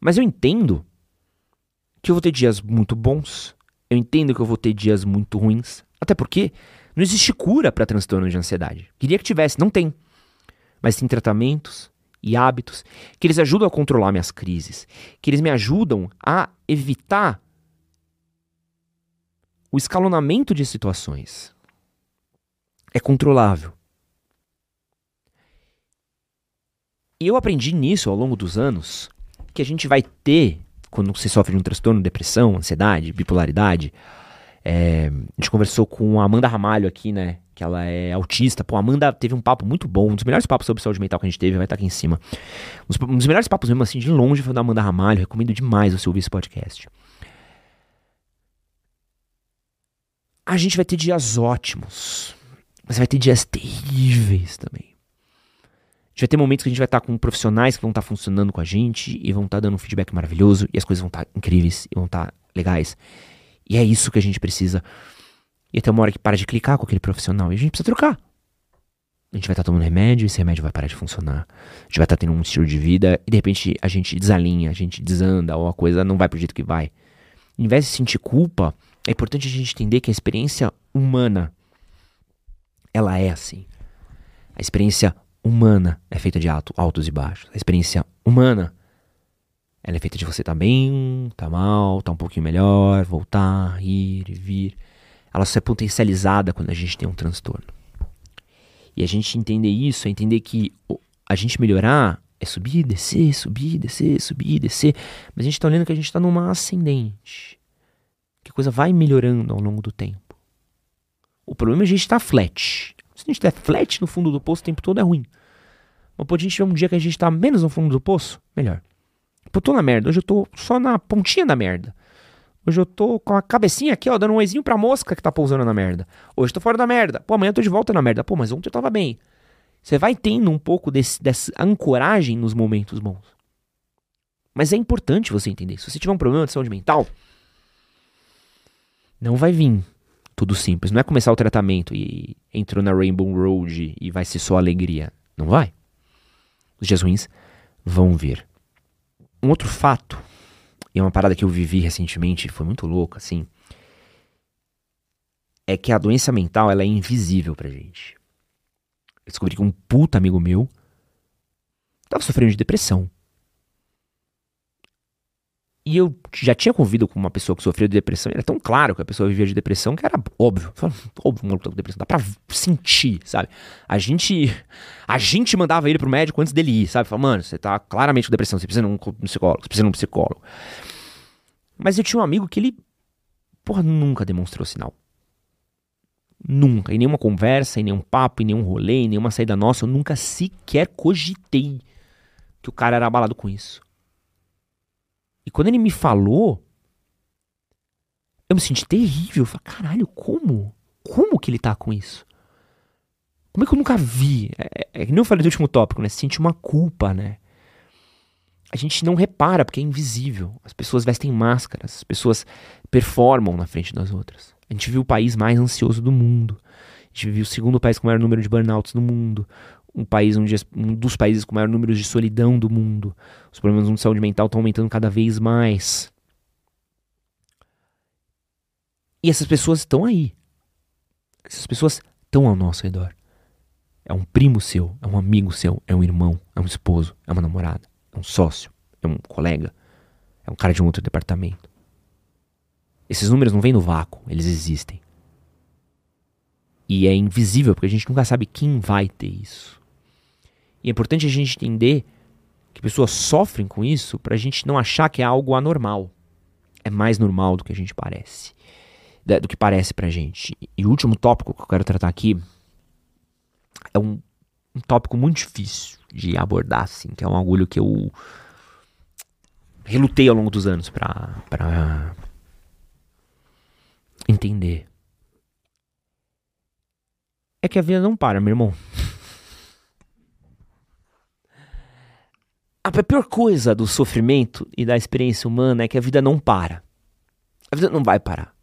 Mas 0.00 0.16
eu 0.16 0.22
entendo 0.22 0.84
que 2.02 2.10
eu 2.10 2.14
vou 2.14 2.20
ter 2.20 2.30
dias 2.30 2.60
muito 2.60 2.94
bons. 2.94 3.56
Eu 3.90 3.96
entendo 3.96 4.34
que 4.34 4.40
eu 4.40 4.46
vou 4.46 4.56
ter 4.56 4.72
dias 4.72 5.04
muito 5.04 5.38
ruins. 5.38 5.84
Até 6.00 6.14
porque 6.14 6.52
não 6.94 7.02
existe 7.02 7.32
cura 7.32 7.72
para 7.72 7.86
transtorno 7.86 8.28
de 8.28 8.36
ansiedade. 8.36 8.88
Queria 8.98 9.18
que 9.18 9.24
tivesse, 9.24 9.58
não 9.58 9.70
tem. 9.70 9.92
Mas 10.80 10.96
tem 10.96 11.08
tratamentos 11.08 11.90
e 12.22 12.36
hábitos 12.36 12.84
que 13.18 13.26
eles 13.26 13.38
ajudam 13.38 13.66
a 13.66 13.70
controlar 13.70 14.12
minhas 14.12 14.30
crises, 14.30 14.86
que 15.20 15.30
eles 15.30 15.40
me 15.40 15.50
ajudam 15.50 16.10
a 16.24 16.48
evitar 16.66 17.40
o 19.70 19.76
escalonamento 19.76 20.54
de 20.54 20.64
situações 20.64 21.54
é 22.92 23.00
controlável. 23.00 23.72
E 27.20 27.26
eu 27.26 27.36
aprendi 27.36 27.74
nisso 27.74 28.08
ao 28.08 28.16
longo 28.16 28.36
dos 28.36 28.56
anos 28.56 29.10
que 29.52 29.60
a 29.60 29.64
gente 29.64 29.88
vai 29.88 30.02
ter, 30.02 30.60
quando 30.90 31.12
você 31.12 31.28
sofre 31.28 31.52
de 31.52 31.58
um 31.58 31.62
transtorno, 31.62 32.00
depressão, 32.00 32.56
ansiedade, 32.56 33.12
bipolaridade. 33.12 33.92
É, 34.64 35.08
a 35.08 35.40
gente 35.40 35.50
conversou 35.50 35.84
com 35.84 36.20
a 36.20 36.24
Amanda 36.24 36.46
Ramalho 36.46 36.86
aqui, 36.86 37.12
né? 37.12 37.38
Que 37.54 37.64
ela 37.64 37.84
é 37.84 38.12
autista. 38.12 38.62
Pô, 38.62 38.76
a 38.76 38.78
Amanda 38.78 39.12
teve 39.12 39.34
um 39.34 39.40
papo 39.40 39.66
muito 39.66 39.88
bom, 39.88 40.12
um 40.12 40.14
dos 40.14 40.24
melhores 40.24 40.46
papos 40.46 40.66
sobre 40.66 40.82
saúde 40.82 41.00
mental 41.00 41.18
que 41.18 41.26
a 41.26 41.28
gente 41.28 41.38
teve, 41.38 41.56
vai 41.56 41.64
estar 41.64 41.74
aqui 41.74 41.84
em 41.84 41.90
cima. 41.90 42.20
Um 43.00 43.16
dos 43.16 43.26
melhores 43.26 43.48
papos 43.48 43.68
mesmo 43.68 43.82
assim, 43.82 43.98
de 43.98 44.10
longe, 44.10 44.40
foi 44.40 44.54
da 44.54 44.60
Amanda 44.60 44.80
Ramalho. 44.80 45.18
Recomendo 45.18 45.52
demais 45.52 45.92
você 45.92 46.08
ouvir 46.08 46.20
esse 46.20 46.30
podcast. 46.30 46.88
A 50.48 50.56
gente 50.56 50.76
vai 50.76 50.84
ter 50.84 50.96
dias 50.96 51.36
ótimos, 51.36 52.34
mas 52.86 52.96
vai 52.96 53.06
ter 53.06 53.18
dias 53.18 53.44
terríveis 53.44 54.56
também. 54.56 54.96
A 55.62 56.08
gente 56.14 56.20
vai 56.20 56.28
ter 56.28 56.36
momentos 56.38 56.62
que 56.62 56.70
a 56.70 56.72
gente 56.72 56.78
vai 56.78 56.86
estar 56.86 57.02
com 57.02 57.18
profissionais 57.18 57.76
que 57.76 57.82
vão 57.82 57.90
estar 57.90 58.00
funcionando 58.00 58.50
com 58.50 58.58
a 58.58 58.64
gente 58.64 59.20
e 59.22 59.30
vão 59.30 59.44
estar 59.44 59.60
dando 59.60 59.74
um 59.74 59.78
feedback 59.78 60.14
maravilhoso 60.14 60.66
e 60.72 60.78
as 60.78 60.84
coisas 60.86 61.02
vão 61.02 61.08
estar 61.08 61.26
incríveis 61.36 61.86
e 61.92 61.94
vão 61.94 62.06
estar 62.06 62.32
legais. 62.56 62.96
E 63.68 63.76
é 63.76 63.84
isso 63.84 64.10
que 64.10 64.18
a 64.18 64.22
gente 64.22 64.40
precisa. 64.40 64.82
E 65.70 65.80
até 65.80 65.90
uma 65.90 66.00
hora 66.00 66.12
que 66.12 66.18
para 66.18 66.34
de 66.34 66.46
clicar 66.46 66.78
com 66.78 66.84
aquele 66.84 66.98
profissional 66.98 67.52
e 67.52 67.54
a 67.54 67.58
gente 67.58 67.72
precisa 67.72 67.84
trocar. 67.84 68.18
A 69.30 69.36
gente 69.36 69.48
vai 69.48 69.52
estar 69.52 69.64
tomando 69.64 69.82
remédio, 69.82 70.24
esse 70.24 70.38
remédio 70.38 70.62
vai 70.62 70.72
parar 70.72 70.86
de 70.86 70.94
funcionar. 70.94 71.46
A 71.50 71.82
gente 71.88 71.98
vai 71.98 72.06
estar 72.06 72.16
tendo 72.16 72.32
um 72.32 72.40
estilo 72.40 72.64
de 72.64 72.78
vida 72.78 73.20
e 73.26 73.30
de 73.30 73.36
repente 73.36 73.76
a 73.82 73.86
gente 73.86 74.18
desalinha, 74.18 74.70
a 74.70 74.72
gente 74.72 75.02
desanda 75.02 75.54
ou 75.58 75.68
a 75.68 75.74
coisa 75.74 76.02
não 76.02 76.16
vai 76.16 76.26
pro 76.26 76.38
jeito 76.38 76.54
que 76.54 76.62
vai. 76.62 76.90
Em 77.58 77.68
vez 77.68 77.84
de 77.84 77.90
sentir 77.90 78.18
culpa, 78.18 78.74
é 79.08 79.10
importante 79.10 79.48
a 79.48 79.50
gente 79.50 79.72
entender 79.72 80.02
que 80.02 80.10
a 80.10 80.12
experiência 80.12 80.70
humana 80.92 81.50
ela 82.92 83.16
é 83.16 83.30
assim. 83.30 83.64
A 84.54 84.60
experiência 84.60 85.16
humana 85.42 85.98
é 86.10 86.18
feita 86.18 86.38
de 86.38 86.46
alto, 86.46 86.74
altos 86.76 87.08
e 87.08 87.10
baixos. 87.10 87.48
A 87.54 87.56
experiência 87.56 88.04
humana 88.22 88.74
ela 89.82 89.96
é 89.96 90.00
feita 90.00 90.18
de 90.18 90.26
você 90.26 90.44
tá 90.44 90.54
bem, 90.54 91.32
tá 91.34 91.48
mal, 91.48 92.02
tá 92.02 92.12
um 92.12 92.16
pouquinho 92.16 92.44
melhor, 92.44 93.02
voltar, 93.06 93.82
ir 93.82 94.24
vir. 94.24 94.76
Ela 95.32 95.46
só 95.46 95.56
é 95.56 95.62
potencializada 95.62 96.52
quando 96.52 96.68
a 96.68 96.74
gente 96.74 96.98
tem 96.98 97.08
um 97.08 97.14
transtorno. 97.14 97.64
E 98.94 99.02
a 99.02 99.08
gente 99.08 99.38
entender 99.38 99.70
isso 99.70 100.06
é 100.06 100.10
entender 100.10 100.40
que 100.40 100.70
a 101.26 101.34
gente 101.34 101.58
melhorar 101.58 102.22
é 102.38 102.44
subir, 102.44 102.84
descer, 102.84 103.32
subir, 103.32 103.78
descer, 103.78 104.20
subir, 104.20 104.58
descer. 104.58 104.94
Mas 105.34 105.44
a 105.44 105.48
gente 105.48 105.54
está 105.54 105.66
olhando 105.66 105.86
que 105.86 105.92
a 105.92 105.96
gente 105.96 106.04
está 106.04 106.20
numa 106.20 106.50
ascendente 106.50 107.57
que 108.48 108.52
a 108.52 108.54
coisa 108.54 108.70
vai 108.70 108.92
melhorando 108.92 109.52
ao 109.52 109.60
longo 109.60 109.82
do 109.82 109.92
tempo. 109.92 110.34
O 111.46 111.54
problema 111.54 111.82
é 111.82 111.84
a 111.84 111.86
gente 111.86 112.00
estar 112.00 112.16
tá 112.16 112.20
flat. 112.20 112.94
Se 113.14 113.22
a 113.22 113.26
gente 113.26 113.32
estiver 113.32 113.52
flat 113.52 114.00
no 114.00 114.06
fundo 114.06 114.30
do 114.32 114.40
poço 114.40 114.62
o 114.62 114.64
tempo 114.64 114.80
todo 114.80 114.98
é 114.98 115.02
ruim. 115.02 115.24
Mas 116.16 116.26
pode 116.26 116.42
a 116.42 116.48
gente 116.48 116.56
ver 116.56 116.64
um 116.64 116.72
dia 116.72 116.88
que 116.88 116.94
a 116.94 116.98
gente 116.98 117.12
está 117.12 117.30
menos 117.30 117.62
no 117.62 117.68
fundo 117.68 117.92
do 117.92 118.00
poço, 118.00 118.40
melhor. 118.56 118.80
Pô, 119.52 119.60
tô 119.60 119.72
na 119.72 119.82
merda. 119.82 120.08
Hoje 120.08 120.18
eu 120.18 120.22
tô 120.22 120.48
só 120.54 120.80
na 120.80 120.98
pontinha 120.98 121.44
da 121.44 121.54
merda. 121.54 121.94
Hoje 122.66 122.80
eu 122.80 122.86
tô 122.86 123.20
com 123.20 123.34
a 123.34 123.42
cabecinha 123.42 123.92
aqui, 123.92 124.10
ó, 124.10 124.18
dando 124.18 124.32
um 124.32 124.36
oizinho 124.36 124.62
pra 124.62 124.76
mosca 124.76 125.14
que 125.14 125.22
tá 125.22 125.30
pousando 125.30 125.64
na 125.64 125.74
merda. 125.74 126.06
Hoje 126.36 126.50
eu 126.50 126.54
tô 126.54 126.60
fora 126.60 126.76
da 126.76 126.86
merda. 126.86 127.20
Pô, 127.20 127.34
amanhã 127.34 127.50
eu 127.50 127.54
tô 127.54 127.62
de 127.62 127.68
volta 127.68 127.92
na 127.92 128.02
merda. 128.02 128.24
Pô, 128.24 128.34
mas 128.34 128.50
ontem 128.50 128.68
eu 128.68 128.72
tava 128.72 128.88
bem. 128.88 129.18
Você 129.82 129.98
vai 129.98 130.14
tendo 130.14 130.50
um 130.50 130.58
pouco 130.58 130.90
desse, 130.90 131.22
dessa 131.22 131.52
ancoragem 131.58 132.36
nos 132.36 132.54
momentos 132.54 132.98
bons. 132.98 133.24
Mas 134.54 134.72
é 134.72 134.76
importante 134.76 135.32
você 135.32 135.50
entender. 135.50 135.78
Se 135.78 135.90
você 135.90 135.98
tiver 135.98 136.12
um 136.12 136.18
problema 136.18 136.46
de 136.46 136.52
saúde 136.52 136.70
mental, 136.70 137.06
não 139.20 139.36
vai 139.36 139.52
vir 139.52 139.84
tudo 140.34 140.54
simples. 140.54 140.92
Não 140.92 141.00
é 141.00 141.04
começar 141.04 141.32
o 141.32 141.36
tratamento 141.36 141.94
e 141.94 142.36
entrou 142.54 142.82
na 142.82 142.92
Rainbow 142.92 143.32
Road 143.34 143.94
e 144.00 144.10
vai 144.10 144.24
ser 144.24 144.38
só 144.38 144.56
alegria. 144.56 145.12
Não 145.36 145.46
vai. 145.46 145.72
Os 146.80 146.86
dias 146.86 147.02
ruins 147.02 147.28
vão 147.84 148.16
vir. 148.16 148.46
Um 149.42 149.48
outro 149.50 149.68
fato, 149.68 150.18
e 150.94 150.98
é 150.98 151.02
uma 151.02 151.10
parada 151.10 151.34
que 151.34 151.44
eu 151.44 151.48
vivi 151.48 151.80
recentemente, 151.80 152.48
foi 152.48 152.66
muito 152.66 152.86
louco, 152.86 153.16
assim, 153.16 153.46
é 155.66 155.76
que 155.76 155.92
a 155.92 155.98
doença 155.98 156.32
mental 156.32 156.70
ela 156.70 156.82
é 156.82 156.86
invisível 156.86 157.54
pra 157.54 157.68
gente. 157.68 158.16
Eu 159.26 159.30
descobri 159.30 159.54
que 159.54 159.62
um 159.62 159.70
puta 159.70 160.18
amigo 160.18 160.40
meu 160.40 160.68
tava 162.08 162.22
sofrendo 162.22 162.50
de 162.50 162.56
depressão. 162.56 163.10
E 165.88 165.96
eu 165.96 166.14
já 166.34 166.54
tinha 166.54 166.74
convido 166.74 167.08
com 167.08 167.18
uma 167.18 167.30
pessoa 167.30 167.56
que 167.56 167.62
sofreu 167.62 167.88
de 167.88 167.94
depressão, 167.94 168.30
era 168.30 168.42
tão 168.42 168.60
claro 168.60 168.94
que 168.94 169.00
a 169.00 169.04
pessoa 169.06 169.26
vivia 169.26 169.46
de 169.46 169.54
depressão 169.54 169.96
que 169.96 170.04
era 170.04 170.22
óbvio. 170.38 170.70
Óbvio, 171.24 171.46
um 171.46 171.48
maluco 171.48 171.64
tá 171.64 171.70
com 171.70 171.76
depressão, 171.76 171.98
dá 171.98 172.04
pra 172.04 172.22
sentir, 172.50 173.20
sabe? 173.24 173.48
A 173.88 173.96
gente 173.96 174.54
a 175.06 175.16
gente 175.16 175.56
mandava 175.56 175.88
ele 175.88 175.98
pro 175.98 176.06
médico 176.06 176.42
antes 176.42 176.52
dele 176.52 176.82
ir, 176.82 176.88
sabe? 176.88 177.08
Falava, 177.08 177.26
mano, 177.26 177.42
você 177.42 177.56
tá 177.56 177.78
claramente 177.78 178.26
com 178.26 178.30
depressão, 178.30 178.58
você 178.58 178.66
precisa 178.66 178.86
de 178.86 178.92
um 178.92 178.98
psicólogo, 178.98 179.62
você 179.62 179.68
precisa 179.68 179.82
de 179.82 179.88
um 179.88 179.92
psicólogo. 179.92 180.42
Mas 181.78 181.96
eu 181.96 182.04
tinha 182.04 182.20
um 182.20 182.22
amigo 182.22 182.46
que 182.46 182.60
ele, 182.60 182.76
porra, 183.64 183.82
nunca 183.82 184.26
demonstrou 184.26 184.66
sinal. 184.66 184.92
Nunca. 186.46 186.92
Em 186.92 186.98
nenhuma 186.98 187.16
conversa, 187.16 187.80
em 187.80 187.84
nenhum 187.84 188.02
papo, 188.02 188.42
em 188.42 188.44
nenhum 188.44 188.62
rolê, 188.62 189.04
em 189.04 189.08
nenhuma 189.08 189.30
saída 189.30 189.56
nossa, 189.56 189.86
eu 189.86 189.88
nunca 189.88 190.14
sequer 190.14 190.86
cogitei 190.88 191.80
que 192.60 192.68
o 192.68 192.72
cara 192.72 192.96
era 192.96 193.06
abalado 193.06 193.34
com 193.34 193.48
isso. 193.48 193.87
E 195.48 195.50
quando 195.50 195.68
ele 195.68 195.78
me 195.78 195.90
falou, 195.90 196.62
eu 198.50 198.54
me 198.54 198.60
senti 198.60 198.86
terrível. 198.86 199.44
Eu 199.44 199.46
falei, 199.46 199.62
caralho, 199.64 200.06
como? 200.06 200.74
Como 201.02 201.38
que 201.38 201.50
ele 201.50 201.58
tá 201.58 201.74
com 201.74 201.90
isso? 201.90 202.26
Como 203.50 203.64
é 203.64 203.66
que 203.66 203.72
eu 203.72 203.78
nunca 203.78 203.96
vi? 203.96 204.50
É, 204.58 204.68
é, 204.74 205.02
é 205.04 205.06
nem 205.06 205.16
eu 205.16 205.24
falei 205.24 205.42
do 205.42 205.46
último 205.46 205.66
tópico, 205.66 206.02
né? 206.02 206.10
Sente 206.10 206.38
uma 206.38 206.52
culpa, 206.52 207.14
né? 207.14 207.38
A 208.70 208.76
gente 208.76 209.06
não 209.06 209.14
repara 209.14 209.64
porque 209.64 209.80
é 209.80 209.82
invisível. 209.82 210.60
As 210.62 210.74
pessoas 210.74 211.02
vestem 211.02 211.32
máscaras, 211.32 211.96
as 211.96 212.04
pessoas 212.04 212.44
performam 212.90 213.56
na 213.56 213.66
frente 213.66 213.94
das 213.94 214.12
outras. 214.12 214.54
A 214.68 214.74
gente 214.74 214.90
viu 214.90 215.00
o 215.00 215.04
país 215.04 215.34
mais 215.34 215.58
ansioso 215.58 216.02
do 216.02 216.12
mundo. 216.12 216.60
A 217.04 217.06
gente 217.06 217.30
viu 217.30 217.42
o 217.42 217.46
segundo 217.46 217.80
país 217.80 217.98
com 217.98 218.06
o 218.06 218.08
maior 218.08 218.20
número 218.20 218.42
de 218.42 218.50
burnouts 218.50 218.92
do 218.92 219.00
mundo 219.00 219.48
um 219.94 220.04
país 220.04 220.36
onde 220.36 220.54
um 220.76 220.94
dos 220.94 221.16
países 221.16 221.44
com 221.44 221.54
maior 221.54 221.68
número 221.68 221.94
de 221.94 222.04
solidão 222.04 222.58
do 222.58 222.70
mundo. 222.70 223.16
Os 223.52 223.60
problemas 223.60 223.88
de 223.88 224.00
saúde 224.00 224.20
mental 224.20 224.46
estão 224.46 224.60
aumentando 224.60 224.88
cada 224.88 225.10
vez 225.10 225.38
mais. 225.38 226.12
E 229.22 229.30
essas 229.30 229.46
pessoas 229.46 229.80
estão 229.80 230.04
aí. 230.04 230.32
Essas 231.44 231.66
pessoas 231.66 232.00
estão 232.24 232.46
ao 232.46 232.54
nosso 232.54 232.82
redor. 232.82 233.14
É 234.04 234.12
um 234.12 234.24
primo 234.24 234.60
seu, 234.60 234.96
é 235.02 235.06
um 235.06 235.18
amigo 235.18 235.52
seu, 235.52 235.82
é 235.86 235.94
um 235.94 236.02
irmão, 236.02 236.40
é 236.54 236.60
um 236.60 236.64
esposo, 236.64 237.14
é 237.26 237.32
uma 237.32 237.42
namorada, 237.42 237.82
é 238.12 238.18
um 238.18 238.22
sócio, 238.22 238.72
é 239.02 239.06
um 239.06 239.18
colega, 239.28 239.74
é 240.46 240.50
um 240.50 240.54
cara 240.54 240.72
de 240.72 240.82
um 240.82 240.86
outro 240.86 241.02
departamento. 241.02 241.68
Esses 243.08 243.28
números 243.30 243.52
não 243.52 243.60
vêm 243.60 243.72
no 243.72 243.80
vácuo, 243.80 244.22
eles 244.28 244.46
existem. 244.46 245.00
E 246.88 247.06
é 247.06 247.14
invisível 247.14 247.74
porque 247.74 247.86
a 247.86 247.90
gente 247.90 248.08
nunca 248.08 248.24
sabe 248.24 248.46
quem 248.46 248.80
vai 248.80 249.08
ter 249.08 249.26
isso. 249.26 249.77
E 250.82 250.88
é 250.88 250.90
importante 250.90 251.26
a 251.26 251.28
gente 251.28 251.56
entender 251.56 252.04
que 252.72 252.80
pessoas 252.80 253.10
sofrem 253.10 253.66
com 253.66 253.84
isso 253.84 254.18
para 254.18 254.34
a 254.34 254.38
gente 254.38 254.66
não 254.66 254.78
achar 254.78 255.08
que 255.08 255.22
é 255.22 255.24
algo 255.24 255.54
anormal. 255.54 256.10
É 256.84 256.90
mais 256.90 257.18
normal 257.18 257.56
do 257.56 257.64
que 257.64 257.72
a 257.72 257.76
gente 257.76 257.94
parece. 257.94 258.54
Do 259.24 259.48
que 259.48 259.56
parece 259.56 259.92
pra 259.92 260.08
gente. 260.08 260.56
E 260.76 260.86
o 260.86 260.90
último 260.90 261.16
tópico 261.16 261.52
que 261.52 261.60
eu 261.60 261.66
quero 261.66 261.84
tratar 261.84 262.08
aqui 262.08 262.40
é 263.92 263.98
um, 263.98 264.20
um 264.74 264.80
tópico 264.86 265.16
muito 265.16 265.36
difícil 265.38 265.98
de 266.12 266.36
abordar, 266.36 266.84
assim, 266.84 267.08
que 267.08 267.24
é 267.24 267.28
um 267.28 267.36
agulho 267.36 267.66
que 267.66 267.78
eu 267.78 268.12
relutei 269.84 270.28
ao 270.28 270.34
longo 270.34 270.50
dos 270.50 270.66
anos 270.66 270.88
pra 270.88 272.14
entender. 274.28 274.86
É 277.62 277.68
que 277.68 277.78
a 277.78 277.82
vida 277.82 278.00
não 278.00 278.16
para, 278.16 278.40
meu 278.40 278.52
irmão. 278.52 278.72
A 282.88 283.02
pior 283.02 283.24
coisa 283.26 283.74
do 283.74 283.86
sofrimento 283.86 284.66
e 284.74 284.86
da 284.86 284.96
experiência 284.96 285.46
humana 285.46 285.82
é 285.82 285.88
que 285.88 285.98
a 285.98 286.00
vida 286.00 286.22
não 286.22 286.38
para. 286.38 286.82
A 287.70 287.76
vida 287.76 287.90
não 287.90 288.02
vai 288.02 288.18
parar. 288.18 288.56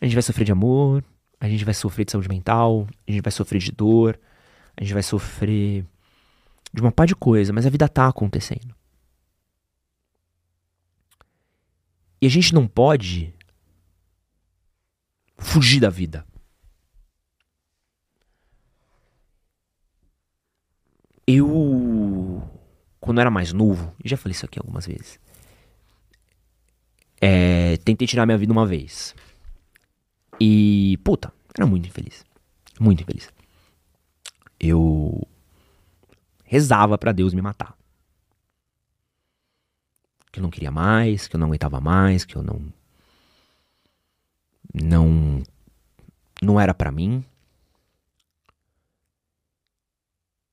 A 0.00 0.04
gente 0.04 0.14
vai 0.14 0.22
sofrer 0.22 0.44
de 0.44 0.50
amor, 0.50 1.04
a 1.38 1.48
gente 1.48 1.64
vai 1.64 1.72
sofrer 1.72 2.04
de 2.04 2.10
saúde 2.10 2.28
mental, 2.28 2.88
a 3.06 3.12
gente 3.12 3.22
vai 3.22 3.30
sofrer 3.30 3.60
de 3.60 3.70
dor, 3.70 4.18
a 4.76 4.82
gente 4.82 4.92
vai 4.92 5.04
sofrer 5.04 5.86
de 6.72 6.80
uma 6.80 6.90
par 6.90 7.06
de 7.06 7.14
coisa, 7.14 7.52
mas 7.52 7.64
a 7.64 7.70
vida 7.70 7.88
tá 7.88 8.08
acontecendo. 8.08 8.74
E 12.20 12.26
a 12.26 12.30
gente 12.30 12.52
não 12.52 12.66
pode 12.66 13.32
fugir 15.38 15.78
da 15.78 15.90
vida. 15.90 16.26
Eu, 21.24 21.46
quando 23.02 23.18
eu 23.18 23.22
era 23.22 23.32
mais 23.32 23.52
novo, 23.52 23.92
já 24.04 24.16
falei 24.16 24.30
isso 24.30 24.46
aqui 24.46 24.60
algumas 24.60 24.86
vezes. 24.86 25.18
É, 27.20 27.76
tentei 27.78 28.06
tirar 28.06 28.24
minha 28.24 28.38
vida 28.38 28.52
uma 28.52 28.64
vez. 28.64 29.12
E, 30.40 30.96
puta, 31.02 31.32
era 31.52 31.66
muito 31.66 31.88
infeliz. 31.88 32.24
Muito 32.78 33.02
infeliz. 33.02 33.28
Eu 34.58 35.20
rezava 36.44 36.96
para 36.96 37.10
Deus 37.10 37.34
me 37.34 37.42
matar. 37.42 37.76
Que 40.30 40.38
eu 40.38 40.42
não 40.44 40.50
queria 40.50 40.70
mais, 40.70 41.26
que 41.26 41.34
eu 41.34 41.40
não 41.40 41.48
aguentava 41.48 41.80
mais, 41.80 42.24
que 42.24 42.36
eu 42.36 42.42
não. 42.42 42.72
Não. 44.72 45.42
Não 46.40 46.60
era 46.60 46.72
para 46.72 46.92
mim. 46.92 47.24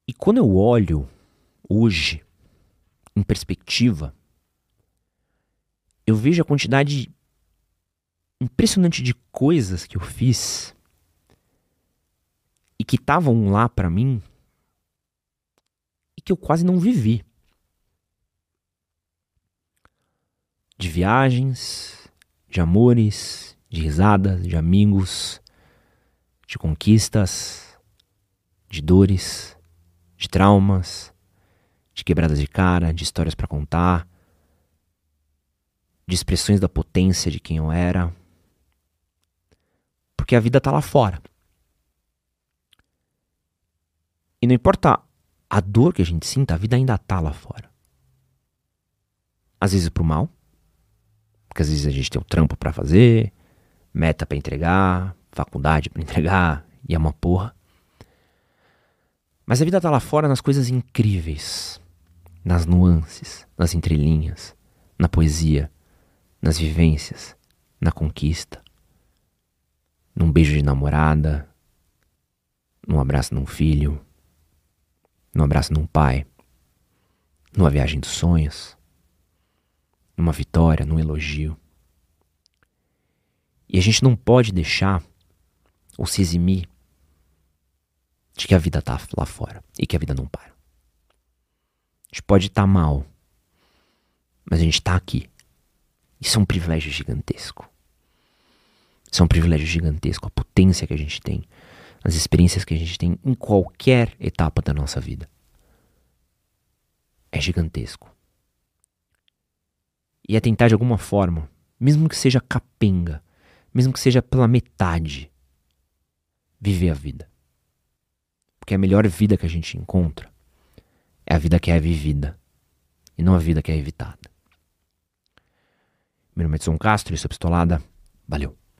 E 0.07 0.13
quando 0.13 0.37
eu 0.37 0.55
olho 0.55 1.07
hoje, 1.69 2.23
em 3.19 3.23
perspectiva, 3.23 4.15
eu 6.07 6.15
vejo 6.15 6.41
a 6.41 6.45
quantidade 6.45 7.13
impressionante 8.41 9.03
de 9.03 9.13
coisas 9.31 9.85
que 9.85 9.97
eu 9.97 10.01
fiz 10.01 10.73
e 12.79 12.83
que 12.83 12.95
estavam 12.95 13.49
lá 13.49 13.67
para 13.67 13.89
mim 13.89 14.23
e 16.17 16.21
que 16.21 16.31
eu 16.31 16.37
quase 16.37 16.63
não 16.63 16.79
vivi. 16.79 17.25
De 20.77 20.87
viagens, 20.87 22.09
de 22.47 22.61
amores, 22.61 23.57
de 23.69 23.81
risadas, 23.81 24.47
de 24.47 24.55
amigos, 24.55 25.41
de 26.47 26.57
conquistas, 26.57 27.77
de 28.69 28.81
dores, 28.81 29.57
de 30.15 30.29
traumas, 30.29 31.13
de 31.99 32.03
quebradas 32.05 32.39
de 32.39 32.47
cara, 32.47 32.93
de 32.93 33.03
histórias 33.03 33.35
para 33.35 33.47
contar, 33.47 34.07
de 36.07 36.15
expressões 36.15 36.59
da 36.59 36.69
potência 36.69 37.29
de 37.29 37.39
quem 37.39 37.57
eu 37.57 37.71
era. 37.71 38.13
Porque 40.15 40.35
a 40.35 40.39
vida 40.39 40.59
tá 40.59 40.71
lá 40.71 40.81
fora. 40.81 41.21
E 44.41 44.47
não 44.47 44.55
importa 44.55 44.99
a 45.49 45.59
dor 45.59 45.93
que 45.93 46.01
a 46.01 46.05
gente 46.05 46.25
sinta, 46.25 46.53
a 46.53 46.57
vida 46.57 46.75
ainda 46.75 46.97
tá 46.97 47.19
lá 47.19 47.33
fora. 47.33 47.69
Às 49.59 49.73
vezes 49.73 49.89
pro 49.89 50.03
mal, 50.03 50.29
porque 51.49 51.61
às 51.61 51.69
vezes 51.69 51.85
a 51.85 51.91
gente 51.91 52.09
tem 52.09 52.21
o 52.21 52.23
trampo 52.23 52.55
para 52.55 52.71
fazer, 52.71 53.33
meta 53.93 54.25
para 54.25 54.37
entregar, 54.37 55.15
faculdade 55.31 55.89
para 55.89 55.99
entregar, 56.01 56.65
e 56.87 56.95
é 56.95 56.97
uma 56.97 57.11
porra. 57.11 57.53
Mas 59.45 59.61
a 59.61 59.65
vida 59.65 59.81
tá 59.81 59.89
lá 59.89 59.99
fora 59.99 60.29
nas 60.29 60.39
coisas 60.39 60.69
incríveis, 60.69 61.81
nas 62.43 62.65
nuances, 62.65 63.47
nas 63.57 63.73
entrelinhas, 63.73 64.55
na 64.97 65.07
poesia, 65.07 65.71
nas 66.41 66.57
vivências, 66.57 67.35
na 67.79 67.91
conquista, 67.91 68.63
num 70.15 70.31
beijo 70.31 70.53
de 70.53 70.63
namorada, 70.63 71.49
num 72.87 72.99
abraço 72.99 73.33
num 73.33 73.45
filho, 73.45 74.03
num 75.33 75.43
abraço 75.43 75.71
num 75.73 75.85
pai, 75.85 76.25
numa 77.55 77.69
viagem 77.69 77.99
dos 77.99 78.09
sonhos, 78.09 78.77
numa 80.17 80.31
vitória, 80.31 80.85
num 80.85 80.99
elogio. 80.99 81.57
E 83.67 83.77
a 83.77 83.81
gente 83.81 84.03
não 84.03 84.15
pode 84.15 84.51
deixar 84.51 85.03
ou 85.97 86.05
se 86.05 86.21
eximir 86.21 86.67
de 88.35 88.47
que 88.47 88.55
a 88.55 88.57
vida 88.57 88.81
tá 88.81 88.99
lá 89.17 89.25
fora 89.25 89.63
e 89.77 89.85
que 89.85 89.95
a 89.95 89.99
vida 89.99 90.13
não 90.13 90.25
para. 90.25 90.58
A 92.11 92.15
gente 92.15 92.23
pode 92.23 92.47
estar 92.47 92.63
tá 92.63 92.67
mal, 92.67 93.05
mas 94.49 94.59
a 94.59 94.63
gente 94.63 94.81
tá 94.81 94.95
aqui. 94.95 95.29
Isso 96.19 96.39
é 96.39 96.41
um 96.41 96.45
privilégio 96.45 96.91
gigantesco. 96.91 97.69
Isso 99.11 99.21
é 99.21 99.25
um 99.25 99.27
privilégio 99.27 99.67
gigantesco, 99.67 100.27
a 100.27 100.31
potência 100.31 100.87
que 100.87 100.93
a 100.93 100.97
gente 100.97 101.21
tem, 101.21 101.43
as 102.03 102.15
experiências 102.15 102.65
que 102.65 102.73
a 102.73 102.77
gente 102.77 102.97
tem 102.97 103.17
em 103.23 103.33
qualquer 103.35 104.15
etapa 104.19 104.61
da 104.61 104.73
nossa 104.73 104.99
vida. 104.99 105.29
É 107.31 107.39
gigantesco. 107.39 108.11
E 110.27 110.35
é 110.35 110.39
tentar 110.39 110.67
de 110.67 110.73
alguma 110.73 110.97
forma, 110.97 111.49
mesmo 111.79 112.09
que 112.09 112.15
seja 112.15 112.41
capenga, 112.41 113.23
mesmo 113.73 113.93
que 113.93 113.99
seja 113.99 114.21
pela 114.21 114.47
metade, 114.47 115.31
viver 116.59 116.89
a 116.89 116.93
vida. 116.93 117.29
Porque 118.59 118.73
a 118.73 118.79
melhor 118.79 119.07
vida 119.07 119.37
que 119.37 119.45
a 119.45 119.49
gente 119.49 119.77
encontra 119.77 120.31
é 121.29 121.35
a 121.35 121.37
vida 121.37 121.59
que 121.59 121.69
é 121.69 121.79
vivida 121.79 122.37
e 123.15 123.21
não 123.21 123.35
a 123.35 123.39
vida 123.39 123.61
que 123.61 123.71
é 123.71 123.77
evitada. 123.77 124.17
Meu 126.35 126.43
nome 126.45 126.55
é 126.55 126.57
Edson 126.57 126.77
Castro 126.77 127.13
e 127.13 127.17
sou 127.17 127.29
pistolada. 127.29 127.81
Valeu. 128.27 128.58